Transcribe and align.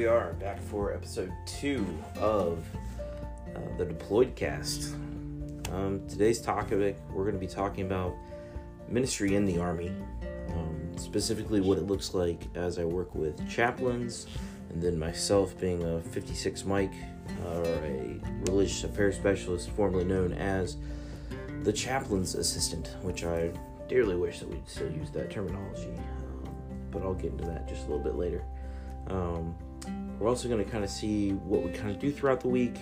we 0.00 0.06
are 0.06 0.32
back 0.32 0.58
for 0.62 0.94
episode 0.94 1.30
two 1.44 1.86
of 2.16 2.64
uh, 3.54 3.58
the 3.76 3.84
Deployed 3.84 4.34
Cast. 4.34 4.94
Um, 5.70 6.00
today's 6.08 6.40
topic, 6.40 6.96
we're 7.12 7.24
going 7.24 7.34
to 7.34 7.38
be 7.38 7.46
talking 7.46 7.84
about 7.84 8.14
ministry 8.88 9.34
in 9.34 9.44
the 9.44 9.58
Army, 9.58 9.92
um, 10.52 10.90
specifically 10.96 11.60
what 11.60 11.76
it 11.76 11.86
looks 11.86 12.14
like 12.14 12.44
as 12.54 12.78
I 12.78 12.84
work 12.86 13.14
with 13.14 13.46
chaplains, 13.46 14.26
and 14.70 14.82
then 14.82 14.98
myself 14.98 15.60
being 15.60 15.84
a 15.84 16.00
56 16.00 16.64
Mike, 16.64 16.94
or 17.44 17.66
a 17.66 18.18
religious 18.46 18.84
affairs 18.84 19.16
specialist, 19.16 19.68
formerly 19.68 20.04
known 20.04 20.32
as 20.32 20.78
the 21.62 21.74
chaplain's 21.74 22.36
assistant, 22.36 22.96
which 23.02 23.24
I 23.24 23.52
dearly 23.86 24.16
wish 24.16 24.38
that 24.38 24.48
we'd 24.48 24.66
still 24.66 24.90
use 24.90 25.10
that 25.10 25.30
terminology, 25.30 25.92
um, 25.92 26.48
but 26.90 27.02
I'll 27.02 27.12
get 27.12 27.32
into 27.32 27.44
that 27.44 27.68
just 27.68 27.82
a 27.82 27.90
little 27.90 28.02
bit 28.02 28.14
later. 28.14 28.42
Um, 29.08 29.54
we're 30.20 30.28
also 30.28 30.48
going 30.48 30.62
to 30.62 30.70
kind 30.70 30.84
of 30.84 30.90
see 30.90 31.30
what 31.30 31.62
we 31.62 31.72
kind 31.72 31.90
of 31.90 31.98
do 31.98 32.12
throughout 32.12 32.40
the 32.40 32.48
week 32.48 32.76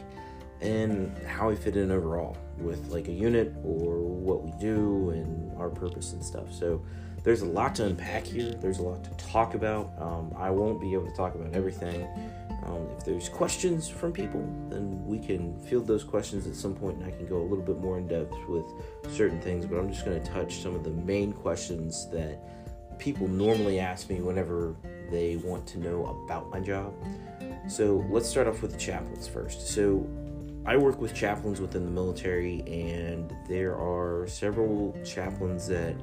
and 0.61 1.17
how 1.19 1.49
we 1.49 1.57
fit 1.57 1.77
in 1.77 1.93
overall 1.93 2.37
with 2.59 2.89
like 2.89 3.07
a 3.07 3.13
unit 3.13 3.55
or 3.65 4.01
what 4.01 4.43
we 4.43 4.51
do 4.61 5.11
and 5.11 5.57
our 5.57 5.71
purpose 5.71 6.13
and 6.13 6.23
stuff. 6.23 6.53
So 6.53 6.83
there's 7.23 7.43
a 7.43 7.47
lot 7.47 7.77
to 7.77 7.87
unpack 7.87 8.25
here. 8.25 8.51
There's 8.53 8.79
a 8.79 8.83
lot 8.83 9.05
to 9.05 9.11
talk 9.25 9.55
about. 9.55 9.93
Um, 9.99 10.35
I 10.37 10.51
won't 10.51 10.81
be 10.81 10.93
able 10.95 11.07
to 11.07 11.17
talk 11.17 11.37
about 11.37 11.55
everything. 11.55 12.09
Um, 12.65 12.89
if 12.97 13.05
there's 13.05 13.29
questions 13.29 13.89
from 13.89 14.13
people, 14.13 14.41
then 14.69 15.05
we 15.07 15.19
can 15.19 15.59
field 15.61 15.87
those 15.87 16.03
questions 16.03 16.47
at 16.47 16.57
some 16.57 16.75
point, 16.75 16.99
and 16.99 17.07
I 17.07 17.17
can 17.17 17.27
go 17.27 17.37
a 17.37 17.47
little 17.47 17.65
bit 17.65 17.79
more 17.79 17.99
in 17.99 18.09
depth 18.09 18.35
with 18.49 18.67
certain 19.09 19.41
things. 19.41 19.65
But 19.65 19.79
I'm 19.79 19.91
just 19.93 20.05
going 20.05 20.21
to 20.21 20.31
touch 20.31 20.61
some 20.61 20.75
of 20.75 20.85
the 20.85 20.91
main 20.91 21.33
questions 21.33 22.09
that 22.11 22.41
people 22.99 23.29
normally 23.29 23.79
ask 23.79 24.11
me 24.11 24.21
whenever 24.21 24.75
they 25.11 25.37
want 25.37 25.67
to 25.69 25.79
know 25.79 26.25
about 26.25 26.51
my 26.51 26.61
job. 26.61 26.93
So 27.69 28.07
let's 28.09 28.29
start 28.29 28.47
off 28.47 28.63
with 28.63 28.73
the 28.73 28.79
chaplains 28.79 29.29
first. 29.29 29.69
So 29.69 30.09
I 30.65 30.77
work 30.77 31.01
with 31.01 31.15
chaplains 31.15 31.61
within 31.61 31.85
the 31.85 31.91
military, 31.91 32.63
and 32.67 33.35
there 33.47 33.75
are 33.75 34.27
several 34.27 34.99
chaplains 35.05 35.67
that 35.69 35.95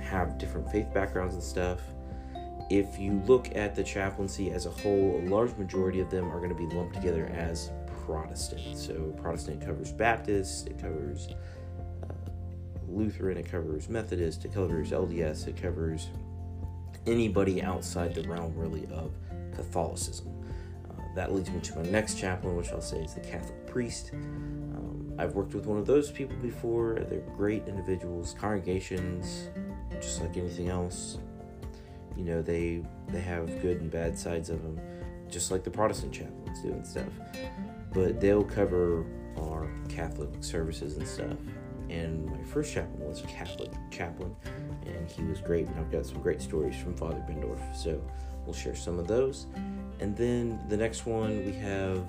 have 0.00 0.38
different 0.38 0.70
faith 0.70 0.92
backgrounds 0.92 1.34
and 1.34 1.42
stuff. 1.42 1.80
If 2.68 2.98
you 2.98 3.22
look 3.26 3.54
at 3.54 3.74
the 3.74 3.82
chaplaincy 3.82 4.50
as 4.50 4.66
a 4.66 4.70
whole, 4.70 5.20
a 5.22 5.28
large 5.28 5.56
majority 5.56 6.00
of 6.00 6.10
them 6.10 6.30
are 6.30 6.38
going 6.38 6.50
to 6.50 6.54
be 6.54 6.66
lumped 6.74 6.94
together 6.94 7.26
as 7.34 7.70
Protestant. 8.04 8.76
So, 8.76 9.14
Protestant 9.20 9.64
covers 9.64 9.92
Baptist, 9.92 10.66
it 10.66 10.78
covers 10.80 11.28
uh, 12.02 12.12
Lutheran, 12.88 13.38
it 13.38 13.50
covers 13.50 13.88
Methodist, 13.88 14.44
it 14.44 14.52
covers 14.52 14.90
LDS, 14.90 15.48
it 15.48 15.60
covers 15.60 16.08
anybody 17.06 17.62
outside 17.62 18.14
the 18.14 18.22
realm 18.28 18.54
really 18.56 18.86
of 18.92 19.12
Catholicism. 19.54 20.35
That 21.16 21.32
leads 21.32 21.50
me 21.50 21.60
to 21.60 21.78
my 21.78 21.82
next 21.88 22.18
chaplain, 22.18 22.56
which 22.56 22.70
I'll 22.72 22.82
say 22.82 22.98
is 22.98 23.14
the 23.14 23.20
Catholic 23.20 23.66
priest. 23.66 24.10
Um, 24.12 25.14
I've 25.18 25.34
worked 25.34 25.54
with 25.54 25.64
one 25.64 25.78
of 25.78 25.86
those 25.86 26.10
people 26.10 26.36
before. 26.36 26.98
They're 27.08 27.20
great 27.34 27.66
individuals, 27.66 28.36
congregations, 28.38 29.48
just 29.98 30.20
like 30.20 30.36
anything 30.36 30.68
else. 30.68 31.16
You 32.18 32.24
know, 32.24 32.42
they 32.42 32.84
they 33.08 33.22
have 33.22 33.46
good 33.62 33.80
and 33.80 33.90
bad 33.90 34.18
sides 34.18 34.50
of 34.50 34.62
them, 34.62 34.78
just 35.30 35.50
like 35.50 35.64
the 35.64 35.70
Protestant 35.70 36.12
chaplains 36.12 36.60
do 36.60 36.72
and 36.72 36.86
stuff. 36.86 37.08
But 37.94 38.20
they'll 38.20 38.44
cover 38.44 39.06
our 39.38 39.70
Catholic 39.88 40.44
services 40.44 40.98
and 40.98 41.08
stuff. 41.08 41.38
And 41.88 42.26
my 42.26 42.42
first 42.42 42.74
chaplain 42.74 43.08
was 43.08 43.22
a 43.22 43.26
Catholic 43.26 43.70
chaplain, 43.90 44.36
and 44.84 45.10
he 45.10 45.22
was 45.22 45.40
great. 45.40 45.66
And 45.66 45.78
I've 45.78 45.90
got 45.90 46.04
some 46.04 46.20
great 46.20 46.42
stories 46.42 46.76
from 46.76 46.94
Father 46.94 47.24
Bendorf, 47.26 47.74
so 47.74 47.98
we'll 48.44 48.54
share 48.54 48.76
some 48.76 48.98
of 48.98 49.08
those. 49.08 49.46
And 50.00 50.16
then 50.16 50.60
the 50.68 50.76
next 50.76 51.06
one 51.06 51.44
we 51.44 51.52
have 51.52 52.04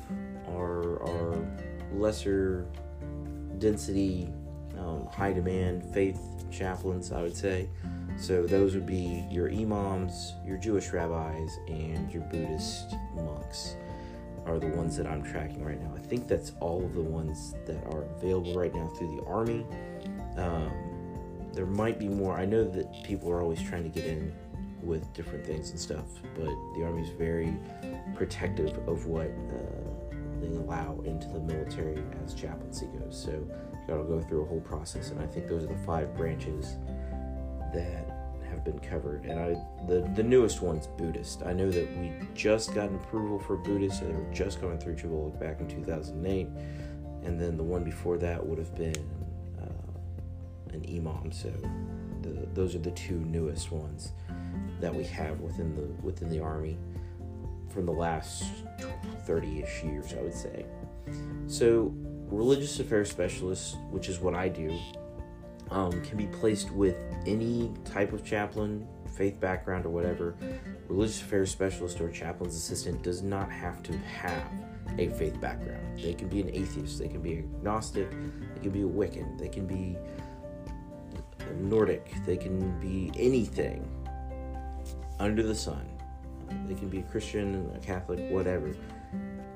our 0.49 1.01
our 1.03 1.47
lesser 1.93 2.67
density, 3.59 4.29
um, 4.77 5.07
high 5.07 5.33
demand 5.33 5.83
faith 5.93 6.19
chaplains, 6.51 7.11
I 7.11 7.21
would 7.21 7.35
say. 7.35 7.69
So 8.17 8.45
those 8.47 8.73
would 8.73 8.87
be 8.87 9.25
your 9.29 9.49
imams, 9.49 10.33
your 10.45 10.57
Jewish 10.57 10.89
rabbis, 10.89 11.57
and 11.67 12.11
your 12.11 12.23
Buddhist 12.23 12.95
monks 13.15 13.75
are 14.45 14.59
the 14.59 14.67
ones 14.67 14.97
that 14.97 15.05
I'm 15.05 15.21
tracking 15.21 15.63
right 15.63 15.79
now. 15.81 15.93
I 15.95 15.99
think 15.99 16.27
that's 16.27 16.53
all 16.59 16.83
of 16.83 16.95
the 16.95 17.01
ones 17.01 17.53
that 17.65 17.83
are 17.87 18.03
available 18.17 18.55
right 18.55 18.73
now 18.73 18.87
through 18.97 19.17
the 19.17 19.23
Army. 19.25 19.65
Um, 20.37 20.71
there 21.53 21.65
might 21.65 21.99
be 21.99 22.07
more. 22.07 22.37
I 22.37 22.45
know 22.45 22.63
that 22.63 23.03
people 23.03 23.29
are 23.31 23.41
always 23.41 23.61
trying 23.61 23.83
to 23.83 23.89
get 23.89 24.05
in 24.05 24.33
with 24.81 25.11
different 25.13 25.45
things 25.45 25.71
and 25.71 25.79
stuff, 25.79 26.05
but 26.35 26.49
the 26.75 26.83
Army 26.83 27.01
is 27.01 27.09
very 27.09 27.55
protective 28.15 28.77
of 28.87 29.05
what 29.05 29.27
uh, 29.27 30.07
they 30.39 30.55
allow 30.55 31.01
into 31.05 31.27
the 31.29 31.39
military 31.39 32.03
as 32.23 32.33
chaplaincy 32.33 32.87
goes. 32.99 33.21
So 33.21 33.31
you 33.31 33.87
got 33.87 33.97
to 33.97 34.03
go 34.03 34.21
through 34.21 34.43
a 34.43 34.45
whole 34.45 34.61
process, 34.61 35.11
and 35.11 35.21
I 35.21 35.25
think 35.25 35.47
those 35.47 35.63
are 35.63 35.67
the 35.67 35.85
five 35.85 36.15
branches 36.15 36.77
that 37.73 38.17
have 38.49 38.63
been 38.63 38.79
covered. 38.79 39.25
And 39.25 39.39
I 39.39 39.55
the 39.87 40.09
the 40.15 40.23
newest 40.23 40.61
one's 40.61 40.87
Buddhist. 40.87 41.43
I 41.43 41.53
know 41.53 41.69
that 41.71 41.97
we 41.97 42.11
just 42.33 42.73
got 42.73 42.89
an 42.89 42.95
approval 42.95 43.39
for 43.39 43.57
Buddhist, 43.57 44.01
and 44.01 44.11
they 44.11 44.15
were 44.15 44.33
just 44.33 44.61
going 44.61 44.79
through 44.79 44.95
Chibolo 44.95 45.37
back 45.39 45.59
in 45.59 45.67
2008, 45.67 46.47
and 47.23 47.39
then 47.39 47.57
the 47.57 47.63
one 47.63 47.83
before 47.83 48.17
that 48.17 48.45
would 48.45 48.57
have 48.57 48.75
been 48.75 49.09
uh, 49.61 50.73
an 50.73 50.85
Imam. 50.87 51.31
So 51.31 51.51
the, 52.21 52.47
those 52.53 52.75
are 52.75 52.79
the 52.79 52.91
two 52.91 53.19
newest 53.19 53.71
ones 53.71 54.11
that 54.79 54.93
we 54.93 55.03
have 55.05 55.39
within 55.39 55.75
the 55.75 55.87
within 56.05 56.29
the 56.29 56.39
army 56.39 56.77
from 57.69 57.85
the 57.85 57.91
last 57.91 58.45
30-ish 59.27 59.83
years, 59.83 60.13
I 60.13 60.21
would 60.21 60.33
say. 60.33 60.65
So 61.47 61.93
religious 62.29 62.79
affairs 62.79 63.09
specialists, 63.09 63.75
which 63.91 64.09
is 64.09 64.19
what 64.19 64.33
I 64.33 64.49
do, 64.49 64.77
um, 65.69 65.91
can 66.03 66.17
be 66.17 66.27
placed 66.27 66.71
with 66.71 66.95
any 67.25 67.71
type 67.85 68.13
of 68.13 68.23
chaplain, 68.23 68.87
faith 69.15 69.39
background, 69.39 69.85
or 69.85 69.89
whatever. 69.89 70.35
Religious 70.87 71.21
affairs 71.21 71.51
specialist 71.51 71.99
or 71.99 72.09
chaplain's 72.09 72.55
assistant 72.55 73.03
does 73.03 73.21
not 73.21 73.51
have 73.51 73.83
to 73.83 73.97
have 73.97 74.43
a 74.97 75.09
faith 75.09 75.39
background. 75.39 75.99
They 75.99 76.13
can 76.13 76.29
be 76.29 76.41
an 76.41 76.49
atheist, 76.49 76.99
they 76.99 77.07
can 77.07 77.21
be 77.21 77.39
agnostic, 77.39 78.09
they 78.09 78.61
can 78.61 78.71
be 78.71 78.81
a 78.81 78.87
Wiccan, 78.87 79.37
they 79.37 79.49
can 79.49 79.67
be 79.67 79.97
Nordic, 81.59 82.11
they 82.25 82.37
can 82.37 82.79
be 82.79 83.11
anything 83.17 83.87
under 85.19 85.43
the 85.43 85.55
sun. 85.55 85.87
They 86.67 86.75
can 86.75 86.89
be 86.89 86.99
a 86.99 87.03
Christian, 87.03 87.69
a 87.75 87.79
Catholic, 87.79 88.19
whatever, 88.31 88.73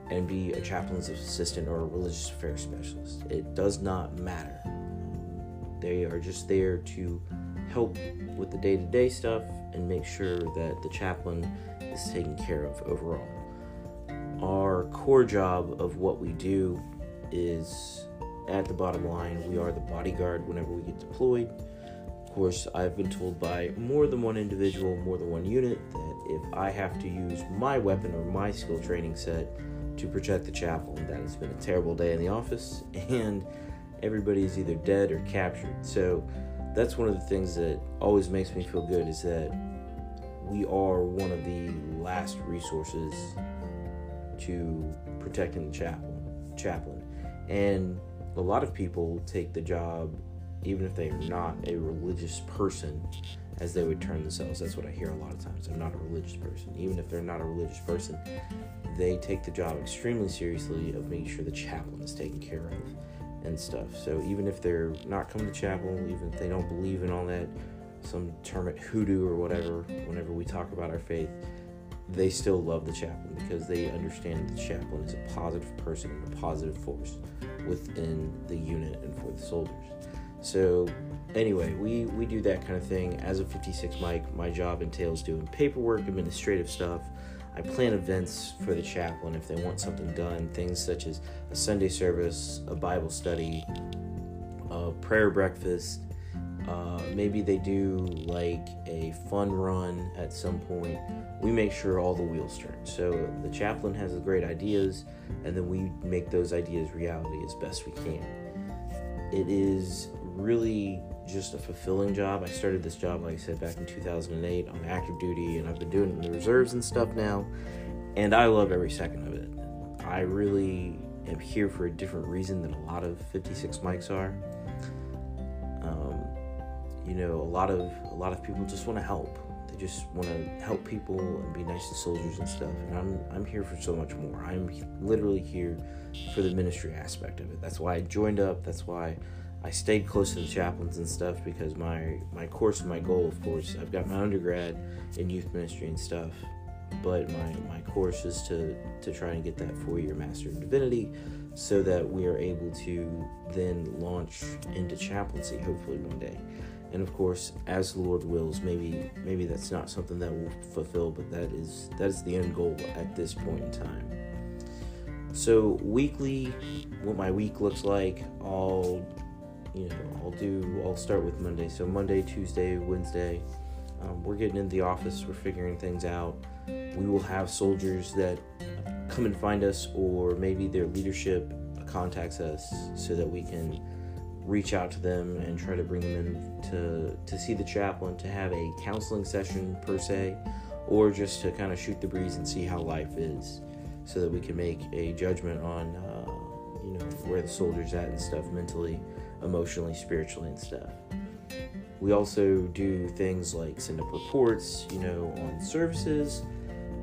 and 0.10 0.28
be 0.28 0.52
a 0.54 0.62
chaplain's 0.62 1.10
assistant 1.10 1.68
or 1.68 1.82
a 1.82 1.86
religious 1.86 2.30
affairs 2.30 2.62
specialist. 2.62 3.24
It 3.30 3.56
does 3.56 3.80
not 3.82 4.20
matter. 4.20 4.60
They 5.80 6.04
are 6.04 6.20
just 6.20 6.48
there 6.48 6.78
to 6.78 7.22
help 7.72 7.98
with 8.36 8.52
the 8.52 8.58
day 8.58 8.76
to 8.76 8.84
day 8.84 9.10
stuff 9.10 9.44
and 9.74 9.88
make 9.88 10.06
sure 10.06 10.40
that 10.40 10.80
the 10.84 10.90
chaplain 10.92 11.44
is 11.82 12.12
taken 12.12 12.38
care 12.38 12.64
of 12.64 12.82
overall. 12.84 13.28
Our 14.42 14.86
core 14.92 15.24
job 15.24 15.82
of 15.82 15.98
what 15.98 16.20
we 16.20 16.30
do 16.34 16.82
is 17.32 18.06
at 18.50 18.66
the 18.66 18.74
bottom 18.74 19.08
line, 19.08 19.50
we 19.50 19.58
are 19.58 19.72
the 19.72 19.80
bodyguard 19.80 20.48
whenever 20.48 20.74
we 20.74 20.82
get 20.82 21.00
deployed. 21.00 21.50
Course, 22.34 22.68
I've 22.74 22.96
been 22.96 23.10
told 23.10 23.40
by 23.40 23.72
more 23.78 24.08
than 24.08 24.22
one 24.22 24.38
individual, 24.38 24.96
more 24.98 25.18
than 25.18 25.30
one 25.30 25.46
unit, 25.46 25.80
that 25.92 26.26
if 26.30 26.54
I 26.54 26.70
have 26.70 26.98
to 27.02 27.08
use 27.08 27.44
my 27.52 27.78
weapon 27.78 28.14
or 28.16 28.24
my 28.24 28.52
skill 28.52 28.80
training 28.80 29.16
set 29.16 29.50
to 29.98 30.08
protect 30.08 30.46
the 30.46 30.52
chaplain, 30.52 31.06
that 31.08 31.20
it's 31.20 31.36
been 31.36 31.50
a 31.50 31.62
terrible 31.62 31.94
day 31.94 32.14
in 32.14 32.20
the 32.20 32.30
office, 32.30 32.84
and 33.10 33.46
everybody 34.02 34.44
is 34.46 34.58
either 34.58 34.76
dead 34.76 35.12
or 35.12 35.20
captured. 35.22 35.76
So 35.86 36.26
that's 36.74 36.98
one 36.98 37.10
of 37.10 37.16
the 37.16 37.26
things 37.26 37.56
that 37.56 37.82
always 38.00 38.30
makes 38.30 38.56
me 38.56 38.64
feel 38.64 38.88
good 38.88 39.08
is 39.10 39.22
that 39.24 39.52
we 40.46 40.64
are 40.66 41.04
one 41.04 41.32
of 41.32 41.44
the 41.44 41.70
last 42.02 42.38
resources 42.46 43.14
to 44.40 44.96
protecting 45.20 45.70
the 45.70 45.78
chapel, 45.78 46.18
chaplain 46.56 47.02
and 47.52 48.00
a 48.38 48.42
lot 48.42 48.64
of 48.64 48.74
people 48.74 49.22
take 49.26 49.52
the 49.52 49.62
job 49.62 50.16
even 50.64 50.86
if 50.86 50.96
they 50.96 51.10
are 51.10 51.18
not 51.20 51.56
a 51.68 51.76
religious 51.76 52.42
person 52.48 53.02
as 53.60 53.74
they 53.74 53.84
would 53.84 54.02
term 54.02 54.22
themselves. 54.22 54.60
That's 54.60 54.76
what 54.76 54.86
i 54.86 54.92
hear 54.92 55.10
a 55.10 55.16
lot 55.16 55.32
of 55.32 55.40
times. 55.44 55.68
I'm 55.68 55.80
not 55.80 55.94
a 55.94 55.98
religious 55.98 56.36
person. 56.36 56.74
Even 56.78 56.98
if 56.98 57.10
they're 57.10 57.22
not 57.22 57.42
a 57.42 57.46
religious 57.46 57.80
person 57.80 58.18
they 58.98 59.18
take 59.18 59.44
the 59.44 59.52
job 59.52 59.78
extremely 59.80 60.28
seriously 60.28 60.94
of 60.94 61.10
making 61.10 61.28
sure 61.28 61.44
the 61.44 61.52
chaplain 61.52 62.02
is 62.02 62.14
taken 62.14 62.40
care 62.40 62.68
of 62.68 63.46
and 63.46 63.60
stuff. 63.60 63.96
So 63.96 64.22
even 64.28 64.48
if 64.48 64.62
they're 64.62 64.94
not 65.08 65.30
coming 65.30 65.48
to 65.48 65.54
chapel 65.54 65.94
even 66.08 66.32
if 66.32 66.40
they 66.40 66.48
don't 66.48 66.68
believe 66.68 67.04
in 67.04 67.12
all 67.12 67.26
that 67.28 67.48
some 68.02 68.32
term 68.44 68.68
it 68.68 68.78
hoodoo 68.80 69.28
or 69.28 69.36
whatever 69.36 69.84
whenever 70.08 70.32
we 70.34 70.44
talk 70.44 70.72
about 70.72 70.90
our 70.90 71.00
faith 71.00 71.30
they 72.10 72.30
still 72.30 72.62
love 72.62 72.86
the 72.86 72.92
chaplain 72.92 73.36
because 73.38 73.68
they 73.68 73.90
understand 73.90 74.50
the 74.50 74.62
chaplain 74.62 75.04
is 75.04 75.14
a 75.14 75.34
positive 75.34 75.78
person 75.78 76.12
and 76.12 76.34
a 76.34 76.36
positive 76.38 76.76
force 76.78 77.18
within 77.68 78.34
the 78.48 78.56
unit 78.56 79.00
and 79.04 79.16
for 79.22 79.32
the 79.32 79.42
soldiers. 79.42 79.76
So, 80.42 80.88
anyway, 81.36 81.74
we, 81.76 82.06
we 82.06 82.26
do 82.26 82.42
that 82.42 82.62
kind 82.62 82.76
of 82.76 82.84
thing. 82.84 83.20
As 83.22 83.40
a 83.40 83.46
56 83.46 84.00
Mike, 84.02 84.34
my 84.36 84.50
job 84.50 84.82
entails 84.82 85.22
doing 85.22 85.48
paperwork, 85.52 86.08
administrative 86.08 86.70
stuff. 86.70 87.02
I 87.56 87.62
plan 87.62 87.94
events 87.94 88.54
for 88.64 88.74
the 88.74 88.82
chaplain 88.82 89.36
if 89.36 89.48
they 89.48 89.56
want 89.56 89.80
something 89.80 90.12
done, 90.14 90.50
things 90.54 90.84
such 90.84 91.06
as 91.06 91.22
a 91.52 91.56
Sunday 91.56 91.90
service, 91.90 92.62
a 92.68 92.76
Bible 92.76 93.10
study, 93.10 93.66
a 94.70 94.92
prayer 95.02 95.30
breakfast. 95.30 96.02
Uh, 96.68 97.02
maybe 97.14 97.42
they 97.42 97.58
do 97.58 97.98
like 98.26 98.68
a 98.88 99.14
fun 99.30 99.52
run 99.52 100.12
at 100.16 100.32
some 100.32 100.60
point. 100.62 100.98
We 101.42 101.52
make 101.52 101.72
sure 101.72 102.00
all 102.00 102.16
the 102.16 102.24
wheels 102.24 102.58
turn. 102.58 102.78
So 102.84 103.30
the 103.44 103.50
chaplain 103.50 103.94
has 103.96 104.14
the 104.14 104.20
great 104.20 104.44
ideas, 104.44 105.06
and 105.44 105.56
then 105.56 105.68
we 105.68 105.92
make 106.08 106.30
those 106.30 106.54
ideas 106.54 106.94
reality 106.94 107.44
as 107.46 107.54
best 107.56 107.86
we 107.86 107.92
can. 107.94 108.26
It 109.34 109.48
is 109.50 110.10
really 110.36 111.02
just 111.28 111.54
a 111.54 111.58
fulfilling 111.58 112.14
job. 112.14 112.44
I 112.44 112.48
started 112.48 112.84
this 112.84 112.96
job, 112.96 113.24
like 113.24 113.34
I 113.34 113.38
said, 113.38 113.60
back 113.60 113.78
in 113.78 113.86
2008 113.86 114.70
on 114.70 114.86
active 114.86 115.20
duty, 115.20 115.58
and 115.58 115.68
I've 115.68 115.80
been 115.80 115.90
doing 115.90 116.10
it 116.10 116.14
in 116.14 116.22
the 116.22 116.32
reserves 116.32 116.74
and 116.74 116.84
stuff 116.84 117.10
now, 117.16 117.46
and 118.16 118.34
I 118.34 118.46
love 118.46 118.72
every 118.72 118.92
second 118.92 119.28
of 119.28 119.34
it. 119.34 120.06
I 120.06 120.22
really 120.22 121.00
am 121.28 121.40
here 121.40 121.70
for 121.70 121.86
a 121.86 121.92
different 121.92 122.28
reason 122.28 122.62
than 122.62 122.74
a 122.74 122.86
lot 122.86 123.04
of 123.04 123.20
56 123.32 123.82
Mikes 123.84 124.10
are. 124.10 124.34
Um, 125.84 126.22
you 127.06 127.16
know, 127.16 127.42
a 127.42 127.50
lot 127.50 127.70
of 127.72 127.80
a 127.80 128.16
lot 128.16 128.34
of 128.34 128.44
people 128.44 128.64
just 128.66 128.88
want 128.88 129.00
to 129.00 129.04
help. 129.04 129.38
They 129.70 129.78
just 129.78 130.08
want 130.10 130.28
to 130.28 130.50
help 130.64 130.86
people 130.86 131.20
and 131.20 131.54
be 131.54 131.64
nice 131.64 131.90
to 131.90 131.96
soldiers 131.96 132.40
and 132.40 132.48
stuff. 132.48 132.70
And 132.70 132.98
I'm 132.98 133.20
I'm 133.32 133.46
here 133.46 133.64
for 133.64 133.80
so 133.82 133.96
much 133.96 134.14
more. 134.16 134.44
I'm 134.44 134.70
literally 135.02 135.42
here 135.42 135.78
for 136.36 136.42
the 136.42 136.52
ministry 136.52 136.94
aspect 136.94 137.40
of 137.40 137.52
it. 137.52 137.62
That's 137.62 137.80
why 137.80 137.96
I 137.96 138.02
joined 138.02 138.40
up. 138.40 138.64
That's 138.64 138.86
why 138.86 139.18
I 139.64 139.70
stayed 139.70 140.08
close 140.08 140.34
to 140.34 140.40
the 140.40 140.48
chaplains 140.48 140.98
and 140.98 141.08
stuff 141.08 141.44
because 141.46 141.76
my 141.76 142.20
my 142.34 142.48
course 142.48 142.84
my 142.84 143.00
goal, 143.00 143.28
of 143.28 143.42
course, 143.44 143.76
I've 143.80 143.92
got 143.92 144.08
my 144.08 144.16
undergrad 144.16 144.78
in 145.18 145.30
youth 145.30 145.54
ministry 145.54 145.88
and 145.88 146.00
stuff, 146.00 146.32
but 147.04 147.30
my 147.30 147.56
my 147.70 147.82
course 147.82 148.26
is 148.26 148.42
to 148.48 148.76
to 149.02 149.14
try 149.14 149.30
and 149.30 149.44
get 149.44 149.58
that 149.58 149.78
four 149.80 150.00
year 150.00 150.16
master 150.16 150.50
in 150.50 150.60
divinity, 150.60 151.12
so 151.54 151.84
that 151.84 152.08
we 152.08 152.26
are 152.26 152.38
able 152.38 152.72
to 152.72 153.28
then 153.52 153.86
launch 154.00 154.44
into 154.74 154.96
chaplaincy 154.96 155.58
hopefully 155.60 155.98
one 155.98 156.18
day. 156.18 156.40
And 156.94 157.02
of 157.02 157.14
course, 157.14 157.54
as 157.68 157.94
the 157.94 158.02
Lord 158.02 158.24
wills, 158.24 158.62
maybe 158.62 159.12
maybe 159.24 159.46
that's 159.46 159.72
not 159.72 159.90
something 159.90 160.18
that 160.20 160.32
we'll 160.32 160.52
fulfill, 160.74 161.12
but 161.12 161.30
that 161.30 161.52
is 161.54 161.90
that 162.00 162.06
is 162.06 162.24
the 162.24 162.36
end 162.36 162.56
goal 162.56 162.76
at 162.96 163.16
this 163.16 163.36
point 163.36 163.62
in 163.62 163.72
time. 163.72 164.10
So 165.34 165.80
weekly, 165.82 166.54
what 167.04 167.16
my 167.16 167.32
week 167.32 167.62
looks 167.62 167.86
like, 167.86 168.24
I'll 168.42 169.06
you 169.74 169.88
know, 169.88 169.96
I'll 170.24 170.32
do, 170.32 170.82
I'll 170.84 170.98
start 170.98 171.24
with 171.24 171.40
Monday. 171.40 171.70
So 171.70 171.86
Monday, 171.86 172.22
Tuesday, 172.22 172.78
Wednesday, 172.78 173.42
um, 174.02 174.24
we're 174.24 174.36
getting 174.36 174.58
in 174.58 174.70
the 174.70 174.82
office, 174.82 175.26
we're 175.28 175.34
figuring 175.34 175.78
things 175.78 176.06
out. 176.06 176.36
We 176.68 177.06
will 177.06 177.22
have 177.22 177.50
soldiers 177.50 178.14
that 178.14 178.40
come 179.10 179.26
and 179.26 179.36
find 179.38 179.64
us, 179.64 179.88
or 179.94 180.32
maybe 180.36 180.68
their 180.68 180.88
leadership 180.88 181.54
contacts 181.86 182.40
us 182.40 182.74
so 182.96 183.16
that 183.16 183.28
we 183.28 183.44
can 183.44 183.82
reach 184.44 184.74
out 184.74 184.90
to 184.92 185.00
them 185.00 185.38
and 185.38 185.58
try 185.58 185.76
to 185.76 185.84
bring 185.84 186.02
them 186.02 186.36
in 186.36 186.62
to, 186.72 187.18
to 187.26 187.40
see 187.40 187.54
the 187.54 187.64
chaplain, 187.64 188.18
to 188.18 188.28
have 188.28 188.52
a 188.52 188.72
counseling 188.84 189.24
session 189.24 189.78
per 189.86 189.98
se, 189.98 190.36
or 190.88 191.12
just 191.12 191.42
to 191.42 191.52
kind 191.52 191.72
of 191.72 191.80
shoot 191.80 192.02
the 192.02 192.08
breeze 192.08 192.36
and 192.38 192.48
see 192.48 192.64
how 192.64 192.80
life 192.80 193.18
is 193.18 193.62
so 194.04 194.20
that 194.20 194.32
we 194.32 194.40
can 194.40 194.56
make 194.56 194.82
a 194.94 195.14
judgment 195.14 195.62
on, 195.62 195.96
uh, 195.96 196.32
you 196.84 196.94
know, 196.94 197.06
where 197.26 197.42
the 197.42 197.48
soldier's 197.48 197.94
at 197.94 198.10
and 198.10 198.20
stuff 198.20 198.46
mentally 198.48 199.00
emotionally, 199.44 199.94
spiritually, 199.94 200.50
and 200.50 200.60
stuff. 200.60 200.92
We 202.00 202.14
also 202.14 202.62
do 202.74 203.08
things 203.10 203.54
like 203.54 203.80
send 203.80 204.02
up 204.02 204.12
reports, 204.12 204.88
you 204.92 205.00
know, 205.00 205.34
on 205.38 205.62
services. 205.62 206.44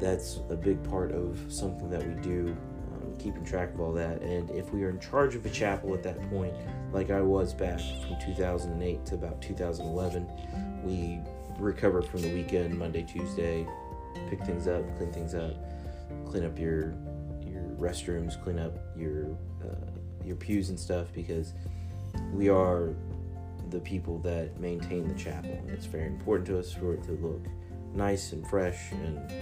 That's 0.01 0.41
a 0.51 0.57
big 0.57 0.83
part 0.89 1.13
of 1.13 1.39
something 1.49 1.89
that 1.91 2.07
we 2.07 2.21
do, 2.21 2.57
um, 2.95 3.17
keeping 3.17 3.45
track 3.45 3.73
of 3.75 3.81
all 3.81 3.93
that. 3.93 4.21
And 4.23 4.51
if 4.51 4.73
we 4.73 4.83
are 4.85 4.91
in 4.91 4.99
charge 4.99 5.37
of 5.37 5.47
a 5.47 5.51
chapel 5.51 5.95
at 5.95 6.03
that 6.03 6.21
point, 6.31 6.55
like 6.93 7.11
I 7.11 7.21
was 7.21 7.55
back 7.55 7.79
from 7.79 8.17
2008 8.25 9.07
to 9.07 9.15
about 9.15 9.41
2011, 9.41 10.29
we 10.85 11.21
recover 11.59 12.03
from 12.03 12.23
the 12.23 12.33
weekend, 12.33 12.77
Monday, 12.77 13.03
Tuesday, 13.03 13.67
pick 14.29 14.43
things 14.45 14.67
up, 14.67 14.83
clean 14.97 15.13
things 15.13 15.35
up, 15.35 15.55
clean 16.27 16.45
up 16.45 16.59
your 16.59 16.95
your 17.47 17.63
restrooms, 17.79 18.43
clean 18.43 18.59
up 18.59 18.75
your 18.97 19.37
uh, 19.65 19.91
your 20.25 20.37
pews 20.37 20.71
and 20.71 20.79
stuff 20.79 21.13
because 21.13 21.55
we 22.33 22.49
are 22.49 22.95
the 23.71 23.81
people 23.81 24.19
that 24.21 24.59
maintain 24.59 25.07
the 25.09 25.15
chapel. 25.15 25.51
And 25.51 25.71
it's 25.71 25.87
very 25.87 26.07
important 26.07 26.47
to 26.49 26.59
us 26.59 26.73
for 26.73 26.95
it 26.95 27.03
to 27.05 27.13
look 27.13 27.45
nice 27.95 28.33
and 28.33 28.47
fresh 28.47 28.93
and 28.93 29.33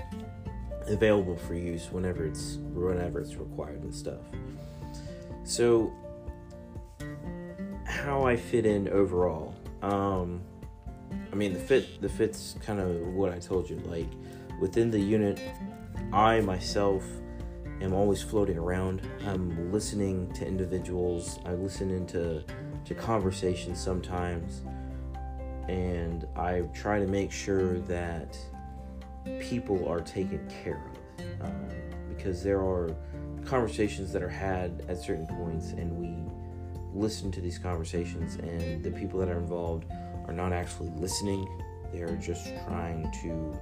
available 0.87 1.37
for 1.37 1.55
use 1.55 1.91
whenever 1.91 2.25
it's 2.25 2.59
whenever 2.73 3.21
it's 3.21 3.35
required 3.35 3.83
and 3.83 3.95
stuff. 3.95 4.21
So 5.45 5.93
how 7.85 8.25
I 8.25 8.37
fit 8.37 8.67
in 8.67 8.89
overall. 8.89 9.55
Um 9.83 10.43
I 11.33 11.35
mean 11.35 11.53
the 11.53 11.59
fit 11.59 12.01
the 12.01 12.09
fit's 12.09 12.57
kind 12.65 12.81
of 12.81 13.09
what 13.09 13.33
I 13.33 13.39
told 13.39 13.69
you 13.69 13.77
like 13.85 14.09
within 14.61 14.91
the 14.91 15.01
unit 15.01 15.41
I 16.13 16.41
myself 16.41 17.05
am 17.81 17.93
always 17.93 18.23
floating 18.23 18.59
around. 18.59 19.03
I'm 19.27 19.73
listening 19.73 20.33
to 20.35 20.47
individuals. 20.47 21.39
I 21.45 21.53
listen 21.53 21.91
into 21.91 22.45
to 22.85 22.95
conversations 22.95 23.81
sometimes, 23.81 24.63
and 25.69 26.27
I 26.37 26.63
try 26.73 27.01
to 27.01 27.07
make 27.07 27.33
sure 27.33 27.79
that 27.81 28.39
people 29.41 29.89
are 29.89 30.01
taken 30.01 30.49
care 30.63 30.83
of 31.41 31.47
um, 31.47 31.69
because 32.09 32.43
there 32.43 32.61
are 32.61 32.95
conversations 33.45 34.13
that 34.13 34.23
are 34.23 34.29
had 34.29 34.85
at 34.89 34.99
certain 34.99 35.27
points, 35.27 35.73
and 35.73 35.93
we 35.93 36.15
listen 36.95 37.31
to 37.33 37.41
these 37.41 37.59
conversations, 37.59 38.37
and 38.37 38.83
the 38.83 38.91
people 38.91 39.19
that 39.21 39.29
are 39.29 39.39
involved 39.39 39.85
are 40.27 40.33
not 40.33 40.53
actually 40.53 40.91
listening. 40.97 41.47
They 41.93 42.03
are 42.03 42.17
just 42.17 42.47
trying 42.67 43.11
to 43.23 43.59